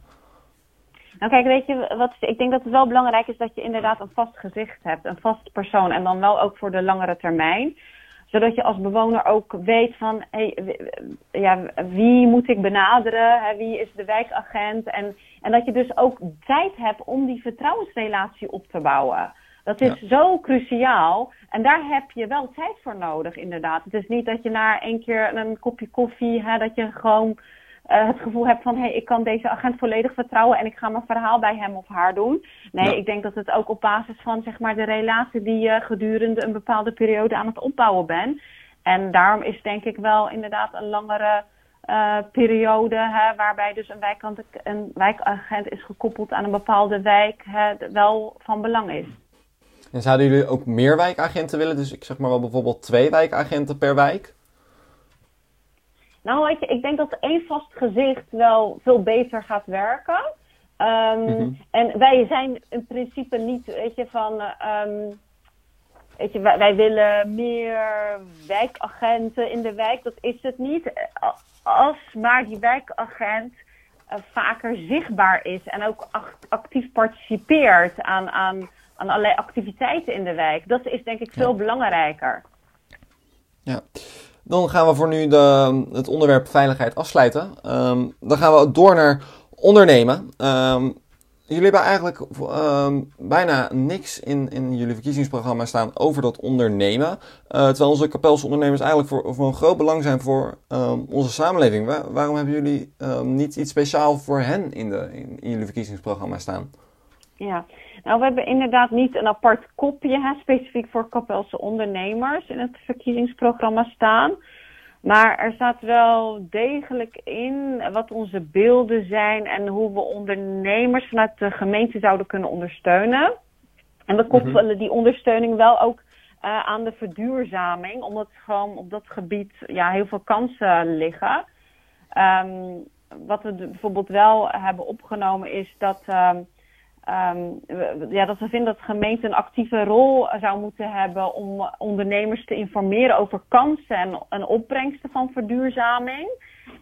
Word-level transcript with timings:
Nou 1.18 1.30
kijk, 1.32 1.46
weet 1.46 1.66
je, 1.66 1.94
wat, 1.98 2.12
ik 2.20 2.38
denk 2.38 2.50
dat 2.50 2.62
het 2.62 2.72
wel 2.72 2.86
belangrijk 2.86 3.26
is 3.26 3.36
dat 3.36 3.54
je 3.54 3.62
inderdaad 3.62 4.00
een 4.00 4.10
vast 4.14 4.38
gezicht 4.38 4.78
hebt, 4.82 5.04
een 5.04 5.18
vast 5.20 5.52
persoon. 5.52 5.92
En 5.92 6.04
dan 6.04 6.20
wel 6.20 6.40
ook 6.40 6.58
voor 6.58 6.70
de 6.70 6.82
langere 6.82 7.16
termijn 7.16 7.76
zodat 8.30 8.54
je 8.54 8.62
als 8.62 8.80
bewoner 8.80 9.24
ook 9.24 9.52
weet 9.52 9.96
van, 9.96 10.24
hey, 10.30 10.56
ja, 11.32 11.70
wie 11.88 12.26
moet 12.26 12.48
ik 12.48 12.60
benaderen? 12.60 13.40
Hè, 13.42 13.56
wie 13.56 13.80
is 13.80 13.88
de 13.96 14.04
wijkagent? 14.04 14.90
En, 14.90 15.16
en 15.42 15.52
dat 15.52 15.64
je 15.64 15.72
dus 15.72 15.96
ook 15.96 16.18
tijd 16.46 16.76
hebt 16.76 17.04
om 17.04 17.26
die 17.26 17.42
vertrouwensrelatie 17.42 18.50
op 18.50 18.66
te 18.66 18.80
bouwen. 18.80 19.32
Dat 19.64 19.80
is 19.80 20.00
ja. 20.00 20.08
zo 20.08 20.40
cruciaal. 20.40 21.32
En 21.50 21.62
daar 21.62 21.82
heb 21.88 22.10
je 22.10 22.26
wel 22.26 22.52
tijd 22.54 22.76
voor 22.82 22.96
nodig, 22.96 23.36
inderdaad. 23.36 23.84
Het 23.84 23.94
is 23.94 24.08
niet 24.08 24.26
dat 24.26 24.42
je 24.42 24.50
na 24.50 24.80
één 24.80 25.00
keer 25.00 25.36
een 25.36 25.58
kopje 25.58 25.88
koffie, 25.88 26.42
hè, 26.42 26.58
dat 26.58 26.74
je 26.74 26.90
gewoon 26.92 27.38
uh, 27.88 28.06
het 28.06 28.20
gevoel 28.20 28.46
hebt 28.46 28.62
van, 28.62 28.74
hé, 28.74 28.80
hey, 28.80 28.92
ik 28.92 29.04
kan 29.04 29.22
deze 29.22 29.48
agent 29.48 29.78
volledig 29.78 30.14
vertrouwen 30.14 30.58
en 30.58 30.66
ik 30.66 30.76
ga 30.76 30.88
mijn 30.88 31.04
verhaal 31.06 31.38
bij 31.38 31.56
hem 31.56 31.76
of 31.76 31.88
haar 31.88 32.14
doen. 32.14 32.44
Nee, 32.72 32.84
ja. 32.84 32.96
ik 32.96 33.06
denk 33.06 33.22
dat 33.22 33.34
het 33.34 33.50
ook 33.50 33.68
op 33.68 33.80
basis 33.80 34.16
van, 34.22 34.42
zeg 34.42 34.58
maar, 34.58 34.74
de 34.74 34.84
relatie 34.84 35.42
die 35.42 35.58
je 35.58 35.80
gedurende 35.80 36.44
een 36.44 36.52
bepaalde 36.52 36.92
periode 36.92 37.36
aan 37.36 37.46
het 37.46 37.58
opbouwen 37.58 38.06
bent. 38.06 38.40
En 38.82 39.10
daarom 39.10 39.42
is 39.42 39.62
denk 39.62 39.84
ik 39.84 39.96
wel 39.96 40.30
inderdaad 40.30 40.74
een 40.74 40.88
langere 40.88 41.44
uh, 41.90 42.16
periode, 42.32 42.96
hè, 42.96 43.36
waarbij 43.36 43.72
dus 43.72 43.88
een, 43.88 44.00
wijkant, 44.00 44.38
een 44.62 44.90
wijkagent 44.94 45.68
is 45.68 45.84
gekoppeld 45.84 46.32
aan 46.32 46.44
een 46.44 46.50
bepaalde 46.50 47.02
wijk, 47.02 47.42
hè, 47.44 47.90
wel 47.92 48.36
van 48.38 48.62
belang 48.62 48.90
is. 48.90 49.06
En 49.92 50.02
zouden 50.02 50.26
jullie 50.26 50.46
ook 50.46 50.66
meer 50.66 50.96
wijkagenten 50.96 51.58
willen? 51.58 51.76
Dus 51.76 51.92
ik 51.92 52.04
zeg 52.04 52.18
maar 52.18 52.30
wel 52.30 52.40
bijvoorbeeld 52.40 52.82
twee 52.82 53.10
wijkagenten 53.10 53.78
per 53.78 53.94
wijk? 53.94 54.34
Nou, 56.28 56.44
weet 56.44 56.60
je, 56.60 56.66
ik 56.66 56.82
denk 56.82 56.96
dat 56.96 57.16
één 57.20 57.46
vast 57.46 57.72
gezicht 57.72 58.30
wel 58.30 58.78
veel 58.82 59.02
beter 59.02 59.42
gaat 59.42 59.66
werken. 59.66 60.32
Um, 60.78 61.20
mm-hmm. 61.20 61.58
En 61.70 61.98
wij 61.98 62.26
zijn 62.26 62.62
in 62.70 62.86
principe 62.86 63.36
niet, 63.36 63.64
weet 63.64 63.94
je, 63.94 64.06
van. 64.06 64.32
Um, 64.86 65.20
weet 66.16 66.32
je, 66.32 66.40
wij, 66.40 66.58
wij, 66.58 66.74
willen 66.74 67.34
meer 67.34 67.80
wijkagenten 68.46 69.50
in 69.50 69.62
de 69.62 69.72
wijk. 69.72 70.02
Dat 70.02 70.14
is 70.20 70.42
het 70.42 70.58
niet. 70.58 70.92
Als 71.62 71.96
maar 72.12 72.44
die 72.44 72.58
wijkagent 72.58 73.54
uh, 74.12 74.18
vaker 74.32 74.76
zichtbaar 74.76 75.44
is 75.44 75.64
en 75.64 75.82
ook 75.82 76.08
actief 76.48 76.92
participeert 76.92 78.02
aan, 78.02 78.30
aan, 78.30 78.68
aan 78.96 79.08
allerlei 79.08 79.34
activiteiten 79.34 80.14
in 80.14 80.24
de 80.24 80.34
wijk. 80.34 80.68
Dat 80.68 80.86
is 80.86 81.04
denk 81.04 81.20
ik 81.20 81.32
veel 81.32 81.50
ja. 81.50 81.56
belangrijker. 81.56 82.42
Dan 84.48 84.70
gaan 84.70 84.86
we 84.86 84.94
voor 84.94 85.08
nu 85.08 85.26
de, 85.26 85.84
het 85.92 86.08
onderwerp 86.08 86.48
veiligheid 86.48 86.94
afsluiten. 86.94 87.50
Um, 87.66 88.14
dan 88.20 88.38
gaan 88.38 88.54
we 88.54 88.70
door 88.70 88.94
naar 88.94 89.22
ondernemen. 89.50 90.30
Um, 90.36 90.96
jullie 91.44 91.62
hebben 91.62 91.80
eigenlijk 91.80 92.20
um, 92.40 93.12
bijna 93.18 93.68
niks 93.72 94.20
in, 94.20 94.48
in 94.48 94.76
jullie 94.76 94.94
verkiezingsprogramma 94.94 95.64
staan 95.64 95.90
over 95.94 96.22
dat 96.22 96.40
ondernemen. 96.40 97.08
Uh, 97.08 97.16
terwijl 97.68 97.90
onze 97.90 98.08
kapelse 98.08 98.44
ondernemers 98.44 98.80
eigenlijk 98.80 99.10
voor, 99.10 99.34
voor 99.34 99.46
een 99.46 99.54
groot 99.54 99.76
belang 99.76 100.02
zijn 100.02 100.20
voor 100.20 100.58
onze 101.08 101.32
samenleving. 101.32 101.86
Waar, 101.86 102.12
waarom 102.12 102.36
hebben 102.36 102.54
jullie 102.54 102.92
niet 103.22 103.56
iets 103.56 103.70
speciaal 103.70 104.18
voor 104.18 104.40
hen 104.40 104.72
in, 104.72 104.90
de, 104.90 105.08
in 105.40 105.50
jullie 105.50 105.64
verkiezingsprogramma 105.64 106.38
staan? 106.38 106.70
Ja, 107.34 107.64
nou 108.04 108.18
we 108.18 108.24
hebben 108.24 108.46
inderdaad 108.46 108.90
niet 108.90 109.16
een 109.16 109.26
apart 109.26 109.66
kopje 109.74 110.20
hè, 110.20 110.34
specifiek 110.40 110.86
voor 110.90 111.08
kapelse 111.08 111.58
ondernemers 111.58 112.48
in 112.48 112.58
het 112.58 112.76
verkiezingsprogramma 112.84 113.84
staan. 113.84 114.32
Maar 115.00 115.38
er 115.38 115.52
staat 115.52 115.80
wel 115.80 116.46
degelijk 116.50 117.20
in 117.24 117.82
wat 117.92 118.10
onze 118.10 118.40
beelden 118.40 119.06
zijn 119.06 119.46
en 119.46 119.66
hoe 119.66 119.92
we 119.92 120.00
ondernemers 120.00 121.08
vanuit 121.08 121.38
de 121.38 121.50
gemeente 121.50 121.98
zouden 121.98 122.26
kunnen 122.26 122.50
ondersteunen. 122.50 123.32
En 124.06 124.16
we 124.16 124.26
koppelen 124.26 124.64
mm-hmm. 124.64 124.78
die 124.78 124.90
ondersteuning 124.90 125.56
wel 125.56 125.80
ook 125.80 126.02
uh, 126.44 126.66
aan 126.66 126.84
de 126.84 126.92
verduurzaming, 126.92 128.02
omdat 128.02 128.28
gewoon 128.32 128.76
op 128.76 128.90
dat 128.90 129.04
gebied 129.06 129.52
ja, 129.66 129.90
heel 129.90 130.06
veel 130.06 130.20
kansen 130.20 130.96
liggen. 130.96 131.44
Um, 132.44 132.84
wat 133.26 133.42
we 133.42 133.52
bijvoorbeeld 133.52 134.08
wel 134.08 134.48
hebben 134.48 134.86
opgenomen 134.86 135.52
is 135.52 135.74
dat. 135.78 136.02
Um, 136.06 136.46
Um, 137.08 137.60
ja, 138.10 138.24
dat 138.24 138.38
we 138.38 138.48
vinden 138.48 138.66
dat 138.66 138.78
de 138.78 138.92
gemeente 138.92 139.26
een 139.26 139.34
actieve 139.34 139.84
rol 139.84 140.28
zou 140.40 140.60
moeten 140.60 140.92
hebben 140.92 141.34
om 141.34 141.70
ondernemers 141.78 142.44
te 142.44 142.54
informeren 142.54 143.18
over 143.18 143.40
kansen 143.48 143.96
en, 143.96 144.18
en 144.28 144.46
opbrengsten 144.46 145.10
van 145.12 145.30
verduurzaming. 145.32 146.28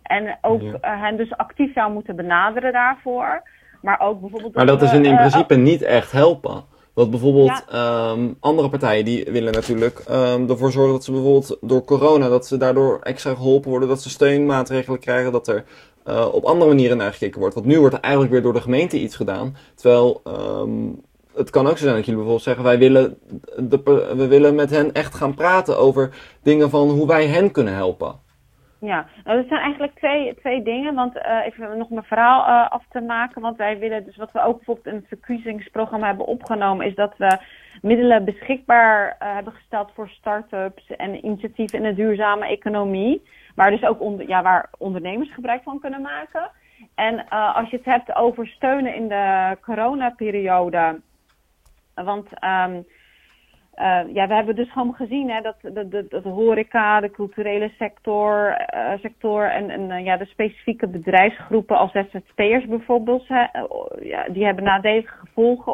En 0.02 0.38
ook 0.42 0.60
ja. 0.62 0.68
uh, 0.68 1.02
hen 1.02 1.16
dus 1.16 1.36
actief 1.36 1.72
zou 1.72 1.92
moeten 1.92 2.16
benaderen 2.16 2.72
daarvoor. 2.72 3.42
Maar 3.82 4.00
ook 4.00 4.20
bijvoorbeeld. 4.20 4.54
Maar 4.54 4.66
dat 4.66 4.82
is 4.82 4.92
in, 4.92 5.04
in 5.04 5.12
eh, 5.12 5.16
principe 5.16 5.54
niet 5.54 5.82
echt 5.82 6.12
helpen. 6.12 6.64
Want 6.94 7.10
bijvoorbeeld 7.10 7.64
ehm, 7.70 8.32
andere 8.40 8.68
partijen 8.68 9.04
die 9.04 9.24
willen 9.24 9.52
natuurlijk 9.52 10.04
um, 10.10 10.50
ervoor 10.50 10.72
zorgen 10.72 10.92
dat 10.92 11.04
ze 11.04 11.12
bijvoorbeeld 11.12 11.58
door 11.60 11.84
corona, 11.84 12.28
dat 12.28 12.46
ze 12.46 12.56
daardoor 12.56 13.00
extra 13.02 13.34
geholpen 13.34 13.70
worden, 13.70 13.88
dat 13.88 14.02
ze 14.02 14.08
steunmaatregelen 14.08 15.00
krijgen, 15.00 15.32
dat 15.32 15.48
er 15.48 15.64
uh, 16.08 16.34
op 16.34 16.44
andere 16.44 16.70
manieren 16.70 16.96
naar 16.96 17.12
gekeken 17.12 17.40
wordt. 17.40 17.54
Want 17.54 17.66
nu 17.66 17.78
wordt 17.78 17.94
er 17.94 18.00
eigenlijk 18.00 18.32
weer 18.32 18.42
door 18.42 18.52
de 18.52 18.60
gemeente 18.60 19.00
iets 19.00 19.16
gedaan. 19.16 19.56
Terwijl 19.74 20.22
um, 20.62 21.00
het 21.34 21.50
kan 21.50 21.66
ook 21.66 21.78
zo 21.78 21.84
zijn 21.84 21.94
dat 21.96 22.04
jullie 22.04 22.20
bijvoorbeeld 22.20 22.42
zeggen, 22.42 22.64
wij 22.64 22.78
willen, 22.78 23.18
we 24.16 24.26
willen 24.28 24.54
met 24.54 24.70
hen 24.70 24.92
echt 24.92 25.14
gaan 25.14 25.34
praten 25.34 25.78
over 25.78 26.10
dingen 26.42 26.70
van 26.70 26.88
hoe 26.88 27.06
wij 27.06 27.26
hen 27.26 27.50
kunnen 27.50 27.74
helpen. 27.74 28.24
Ja, 28.80 29.06
nou, 29.24 29.36
dat 29.36 29.48
zijn 29.48 29.60
eigenlijk 29.60 29.94
twee, 29.94 30.34
twee 30.34 30.62
dingen. 30.62 30.94
Want 30.94 31.16
uh, 31.16 31.46
even 31.46 31.78
nog 31.78 31.90
mijn 31.90 32.04
verhaal 32.04 32.48
uh, 32.48 32.70
af 32.70 32.84
te 32.90 33.00
maken. 33.00 33.42
Want 33.42 33.56
wij 33.56 33.78
willen, 33.78 34.04
dus 34.04 34.16
wat 34.16 34.32
we 34.32 34.42
ook 34.42 34.56
bijvoorbeeld 34.56 34.86
in 34.86 34.94
het 34.94 35.08
verkiezingsprogramma 35.08 36.06
hebben 36.06 36.26
opgenomen, 36.26 36.86
is 36.86 36.94
dat 36.94 37.14
we 37.16 37.38
middelen 37.82 38.24
beschikbaar 38.24 39.16
hebben 39.18 39.52
gesteld 39.52 39.90
voor 39.94 40.08
start-ups 40.08 40.86
en 40.96 41.24
initiatieven 41.24 41.78
in 41.78 41.84
de 41.84 41.94
duurzame 41.94 42.46
economie. 42.46 43.22
Waar 43.56 43.70
dus 43.70 43.84
ook 43.84 44.00
onder, 44.00 44.28
ja, 44.28 44.42
waar 44.42 44.70
ondernemers 44.78 45.34
gebruik 45.34 45.62
van 45.62 45.80
kunnen 45.80 46.02
maken. 46.02 46.50
En 46.94 47.28
als 47.28 47.70
je 47.70 47.76
het 47.76 47.84
hebt 47.84 48.14
over 48.14 48.46
steunen 48.46 48.94
in 48.94 49.08
de 49.08 49.56
coronaperiode. 49.60 51.00
Want 51.94 52.28
um, 52.44 52.84
uh, 53.76 54.14
ja, 54.14 54.26
we 54.26 54.34
hebben 54.34 54.56
dus 54.56 54.72
gewoon 54.72 54.94
gezien 54.94 55.30
hè, 55.30 55.40
dat 55.40 55.56
de, 55.60 56.06
de, 56.08 56.20
horeca, 56.28 57.00
de 57.00 57.10
culturele 57.10 57.72
sector, 57.78 58.66
uh, 58.74 58.92
sector 59.00 59.50
en, 59.50 59.70
en 59.70 60.04
ja, 60.04 60.16
de 60.16 60.24
specifieke 60.24 60.88
bedrijfsgroepen 60.88 61.78
als 61.78 61.92
ZZP'ers 61.92 62.66
bijvoorbeeld, 62.66 63.28
hè, 63.28 63.44
ja, 64.00 64.28
die 64.28 64.44
hebben 64.44 64.64
nadelige 64.64 65.14
gevolgen 65.16 65.72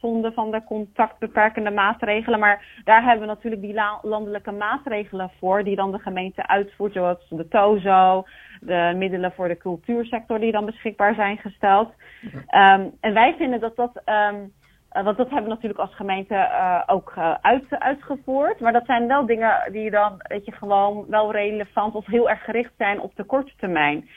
ondervonden 0.00 0.32
van 0.32 0.50
de 0.50 0.64
contactbeperkende 0.64 1.70
maatregelen. 1.70 2.38
Maar 2.38 2.82
daar 2.84 3.02
hebben 3.02 3.20
we 3.20 3.32
natuurlijk 3.32 3.62
die 3.62 3.74
la 3.74 3.98
landelijke 4.02 4.52
maatregelen 4.52 5.30
voor, 5.38 5.64
die 5.64 5.76
dan 5.76 5.92
de 5.92 5.98
gemeente 5.98 6.46
uitvoert, 6.46 6.92
zoals 6.92 7.28
de 7.28 7.48
TOZO, 7.48 8.24
de 8.60 8.92
middelen 8.96 9.32
voor 9.32 9.48
de 9.48 9.56
cultuursector 9.56 10.40
die 10.40 10.52
dan 10.52 10.64
beschikbaar 10.64 11.14
zijn 11.14 11.38
gesteld. 11.38 11.92
Um, 12.32 12.92
en 13.00 13.14
wij 13.14 13.34
vinden 13.38 13.60
dat 13.60 13.76
dat. 13.76 14.02
Um, 14.04 14.52
uh, 14.92 15.04
want 15.04 15.16
dat 15.16 15.26
hebben 15.26 15.48
we 15.48 15.54
natuurlijk 15.54 15.80
als 15.80 15.94
gemeente 15.94 16.34
uh, 16.34 16.82
ook 16.86 17.14
uh, 17.18 17.34
uit, 17.40 17.64
uitgevoerd. 17.68 18.60
Maar 18.60 18.72
dat 18.72 18.86
zijn 18.86 19.06
wel 19.06 19.26
dingen 19.26 19.72
die 19.72 19.90
dan, 19.90 20.14
weet 20.18 20.44
je, 20.44 20.52
gewoon 20.52 21.06
wel 21.08 21.32
relevant 21.32 21.94
of 21.94 22.06
heel 22.06 22.30
erg 22.30 22.44
gericht 22.44 22.72
zijn 22.76 23.00
op 23.00 23.16
de 23.16 23.24
korte 23.24 23.52
termijn. 23.56 24.08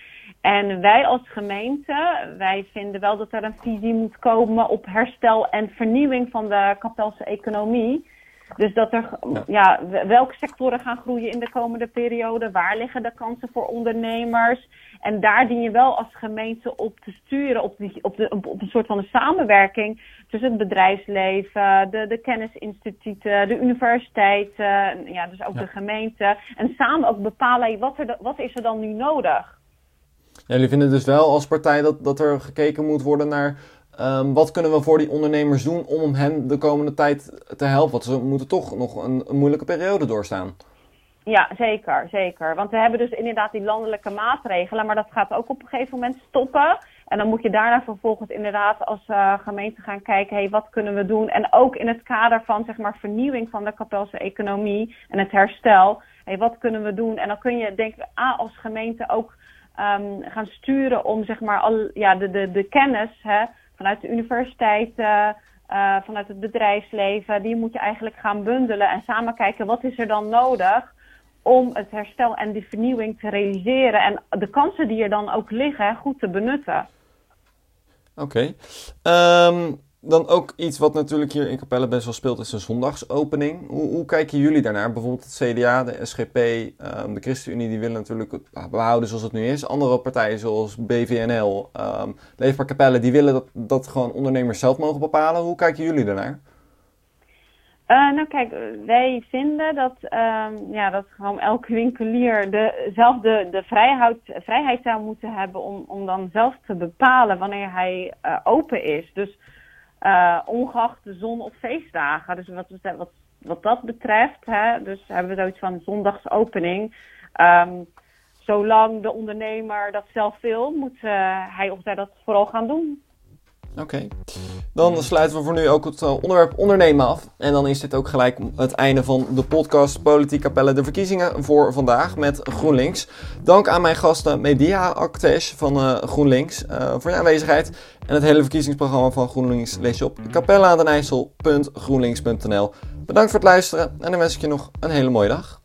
En 0.41 0.82
wij 0.82 1.06
als 1.06 1.30
gemeente, 1.30 2.28
wij 2.38 2.65
vinden 2.72 3.02
wel 3.02 3.17
dat 3.17 3.34
er 3.34 3.43
een 3.43 3.56
visie 3.62 3.93
moet 3.93 4.19
komen 4.19 4.69
op 4.69 4.86
herstel 4.86 5.50
en 5.50 5.69
vernieuwing 5.69 6.30
van 6.32 6.50
de 6.50 6.76
Kapelse 6.80 7.24
economie. 7.24 8.12
Dus 8.56 8.74
dat 8.74 8.93
er, 8.93 9.10
ja. 9.34 9.43
ja, 9.48 9.80
welke 10.08 10.34
sectoren 10.38 10.80
gaan 10.80 10.98
groeien 10.98 11.32
in 11.32 11.39
de 11.39 11.50
komende 11.50 11.88
periode? 11.88 12.52
Waar 12.52 12.78
liggen 12.78 13.04
de 13.04 13.13
kansen 13.15 13.50
voor 13.54 13.65
ondernemers? 13.65 14.67
En 15.00 15.19
daar 15.19 15.48
dien 15.48 15.62
je 15.62 15.72
wel 15.72 15.98
als 15.98 16.08
gemeente 16.12 16.76
op 16.76 17.00
te 17.00 17.12
sturen, 17.12 17.63
op, 17.63 17.78
die, 17.78 18.04
op, 18.04 18.17
de, 18.17 18.30
op 18.30 18.62
een 18.62 18.67
soort 18.67 18.86
van 18.86 18.98
een 18.98 19.08
samenwerking 19.12 20.02
tussen 20.30 20.50
het 20.50 20.58
bedrijfsleven, 20.58 21.88
de, 21.91 22.08
de 22.08 22.17
kennisinstituten, 22.17 23.48
de 23.48 23.60
universiteiten, 23.60 25.13
ja, 25.13 25.28
dus 25.28 25.43
ook 25.43 25.56
ja. 25.56 25.62
de 25.62 25.67
gemeente. 25.67 26.38
En 26.56 26.74
samen 26.78 27.10
ook 27.10 27.22
bepalen 27.22 27.80
wat, 27.80 28.00
er, 28.00 28.17
wat 28.19 28.39
is 28.39 28.56
er 28.56 28.62
dan 28.62 28.80
nu 28.80 28.88
nodig. 28.88 29.62
Ja, 30.45 30.56
jullie 30.56 30.69
vinden 30.69 30.89
dus 30.89 31.06
wel 31.06 31.29
als 31.29 31.47
partij 31.47 31.82
dat, 31.82 32.03
dat 32.03 32.19
er 32.19 32.41
gekeken 32.41 32.86
moet 32.86 33.01
worden 33.01 33.27
naar 33.27 33.58
Um, 33.99 34.34
wat 34.34 34.51
kunnen 34.51 34.71
we 34.71 34.82
voor 34.82 34.97
die 34.97 35.10
ondernemers 35.10 35.63
doen 35.63 35.86
om 35.86 36.13
hen 36.13 36.47
de 36.47 36.58
komende 36.58 36.93
tijd 36.93 37.43
te 37.58 37.65
helpen? 37.65 37.91
Want 37.91 38.03
ze 38.03 38.19
moeten 38.19 38.47
toch 38.47 38.77
nog 38.77 39.03
een, 39.03 39.23
een, 39.27 39.38
moeilijke 39.38 39.65
periode 39.65 40.06
doorstaan. 40.06 40.56
Ja, 41.23 41.49
zeker, 41.58 42.08
zeker. 42.12 42.56
Want 42.56 42.71
we 42.71 42.77
hebben 42.77 42.99
dus 42.99 43.10
inderdaad 43.10 43.51
die 43.51 43.62
landelijke 43.62 44.10
maatregelen, 44.10 44.86
maar 44.86 44.95
dat 44.95 45.08
gaat 45.10 45.32
ook 45.32 45.49
op 45.49 45.62
een 45.62 45.67
gegeven 45.67 45.99
moment 45.99 46.17
stoppen. 46.27 46.77
En 47.08 47.17
dan 47.17 47.27
moet 47.27 47.41
je 47.41 47.49
daarna 47.49 47.82
vervolgens 47.82 48.29
inderdaad 48.29 48.86
als 48.86 49.08
uh, 49.08 49.34
gemeente 49.39 49.82
gaan 49.82 50.01
kijken, 50.01 50.36
hey, 50.36 50.49
wat 50.49 50.67
kunnen 50.69 50.95
we 50.95 51.06
doen? 51.06 51.29
En 51.29 51.53
ook 51.53 51.75
in 51.75 51.88
het 51.88 52.03
kader 52.03 52.41
van 52.45 52.63
zeg 52.65 52.77
maar 52.77 52.97
vernieuwing 52.99 53.49
van 53.49 53.63
de 53.63 53.73
Kapelse 53.73 54.17
economie 54.17 54.95
en 55.10 55.19
het 55.19 55.32
herstel, 55.32 56.01
hey, 56.25 56.38
wat 56.38 56.58
kunnen 56.58 56.84
we 56.84 56.93
doen? 56.93 57.17
En 57.17 57.27
dan 57.27 57.39
kun 57.39 57.58
je 57.58 57.75
denk 57.75 57.95
ik 57.95 58.06
A, 58.19 58.36
als 58.38 58.58
gemeente 58.58 59.10
ook 59.10 59.34
um, 59.80 60.24
gaan 60.24 60.46
sturen 60.46 61.06
om 61.06 61.26
zeg 61.26 61.40
maar 61.40 61.60
al 61.60 61.90
ja, 61.94 62.16
de, 62.16 62.32
de, 62.32 62.52
de 62.52 62.64
kennis, 62.64 63.10
hè, 63.22 63.46
vanuit 63.76 64.02
de 64.02 64.10
universiteiten, 64.10 65.36
uh, 65.70 65.96
vanuit 66.04 66.28
het 66.28 66.40
bedrijfsleven, 66.40 67.42
die 67.42 67.56
moet 67.56 67.74
je 67.74 67.80
eigenlijk 67.80 68.16
gaan 68.16 68.44
bundelen 68.44 68.90
en 68.90 69.04
samen 69.06 69.36
kijken 69.36 69.66
wat 69.66 69.84
is 69.84 69.98
er 69.98 70.08
dan 70.08 70.30
nodig 70.30 70.94
om 71.42 71.70
het 71.74 71.92
herstel 71.92 72.36
en 72.36 72.52
die 72.52 72.68
vernieuwing 72.68 73.20
te 73.20 73.30
realiseren 73.30 74.02
en 74.02 74.40
de 74.40 74.48
kansen 74.48 74.88
die 74.88 75.04
er 75.04 75.10
dan 75.10 75.30
ook 75.30 75.52
liggen 75.52 75.96
goed 75.96 76.20
te 76.20 76.30
benutten. 76.30 76.88
Oké. 78.16 78.54
Um, 79.04 79.82
dan 80.06 80.28
ook 80.28 80.54
iets 80.56 80.80
wat 80.80 80.94
natuurlijk 80.94 81.32
hier 81.32 81.50
in 81.50 81.58
Capelle 81.58 81.88
best 81.88 82.04
wel 82.04 82.13
speelt, 82.13 82.39
is 82.39 82.52
een 82.52 82.60
zondagsopening. 82.60 83.68
Hoe, 83.68 83.89
hoe 83.89 84.06
kijken 84.06 84.38
jullie 84.38 84.62
daarnaar? 84.62 84.94
Bijvoorbeeld 84.94 85.24
het 85.24 85.42
CDA, 85.44 85.84
de 85.84 86.06
SGP, 86.06 86.38
um, 86.38 87.13
de 87.13 87.22
ChristenUnie, 87.22 87.70
die 87.70 87.80
willen 87.80 87.96
natuurlijk 87.96 88.32
het 88.32 88.70
behouden 88.72 89.10
zoals 89.10 89.24
het 89.24 89.32
nu 89.32 89.46
is. 89.46 89.68
Andere 89.68 90.00
partijen 90.00 90.39
zoals 90.39 90.76
BVNL, 90.76 91.70
um, 92.04 92.16
Leefbaar 92.38 92.66
Capelle, 92.66 93.00
die 93.00 93.12
willen 93.12 93.34
dat, 93.34 93.50
dat 93.54 93.88
gewoon 93.88 94.12
ondernemers 94.12 94.60
zelf 94.60 94.78
mogen 94.78 95.00
bepalen. 95.00 95.42
Hoe 95.42 95.56
kijken 95.56 95.84
jullie 95.84 96.06
daarnaar? 96.06 96.39
Uh, 97.88 98.12
nou 98.12 98.28
kijk, 98.28 98.54
wij 98.86 99.24
vinden 99.30 99.76
dat, 99.76 99.96
um, 100.02 100.74
ja, 100.74 100.89
dat 100.89 101.06
gewoon 101.10 101.39
elke 101.39 101.74
winkelier 101.74 102.52
de, 102.52 102.92
de, 103.22 103.48
de 103.52 103.63
vrijheid, 104.44 104.80
zou 104.84 105.02
moeten 105.02 105.34
hebben 105.34 105.62
om, 105.62 105.84
om 105.88 106.06
dan 106.06 106.30
zelf 106.34 106.56
te 106.66 106.76
bepalen 106.76 107.38
wanneer 107.38 107.72
hij 107.72 108.13
uh, 108.26 108.38
open 108.44 108.84
is. 108.84 109.12
Dus 109.13 109.38
uh, 110.04 110.39
ongeacht 110.46 111.04
de 111.04 111.13
zon- 111.13 111.42
of 111.42 111.54
feestdagen. 111.60 112.36
Dus 112.36 112.48
wat, 112.48 112.68
wat, 112.98 113.12
wat 113.38 113.63
dat 113.63 113.82
betreft, 113.82 114.46
hè, 114.46 114.84
dus 114.84 115.04
hebben 115.08 115.36
we 115.36 115.42
zoiets 115.42 115.60
van 115.60 115.82
zondagsopening. 115.86 116.96
Um, 117.42 117.86
zolang 118.39 119.02
de 119.02 119.12
ondernemer 119.12 119.92
dat 119.92 120.06
zelf 120.13 120.42
wil, 120.42 120.72
moet 120.72 120.98
uh, 121.02 121.58
hij 121.58 121.70
of 121.70 121.82
zij 121.82 121.96
dat 121.96 122.12
vooral 122.24 122.46
gaan 122.46 122.68
doen. 122.68 123.03
Oké. 123.80 124.08
Dan 124.74 125.04
sluiten 125.04 125.38
we 125.38 125.44
voor 125.44 125.54
nu 125.54 125.70
ook 125.70 125.86
het 125.86 126.02
eh, 126.02 126.14
onderwerp 126.14 126.54
ondernemen 126.56 127.08
af. 127.08 127.28
En 127.38 127.52
dan 127.52 127.68
is 127.68 127.80
dit 127.80 127.94
ook 127.94 128.08
gelijk 128.08 128.38
het 128.56 128.72
einde 128.72 129.04
van 129.04 129.28
de 129.30 129.44
podcast 129.44 130.04
Politiek 130.04 130.42
Capelle 130.42 130.74
de 130.74 130.84
verkiezingen 130.84 131.44
voor 131.44 131.74
vandaag 131.74 132.18
met 132.18 132.40
GroenLinks. 132.44 133.08
Dank 133.44 133.68
aan 133.68 133.82
mijn 133.82 133.96
gasten 133.96 134.42
Media 134.42 134.90
Actes 134.90 135.54
van 135.58 135.78
uh, 135.78 135.96
GroenLinks 135.96 136.64
uh, 136.72 136.96
voor 136.98 137.12
je 137.12 137.18
aanwezigheid. 137.18 137.72
En 138.08 138.14
het 138.14 138.24
hele 138.24 138.42
verkiezingsprogramma 138.42 139.12
van 139.12 139.30
GroenLinks 139.30 139.78
lees 139.82 139.98
je 139.98 140.06
op 140.06 140.20
capelleadenijssel.groenlinks.nl. 140.32 142.74
Bedankt 143.06 143.32
voor 143.32 143.40
het 143.40 143.50
luisteren 143.50 143.96
en 144.00 144.12
dan 144.12 144.20
wens 144.20 144.36
ik 144.36 144.42
je 144.42 144.48
nog 144.48 144.72
een 144.80 144.90
hele 144.90 145.10
mooie 145.10 145.30
dag. 145.30 145.62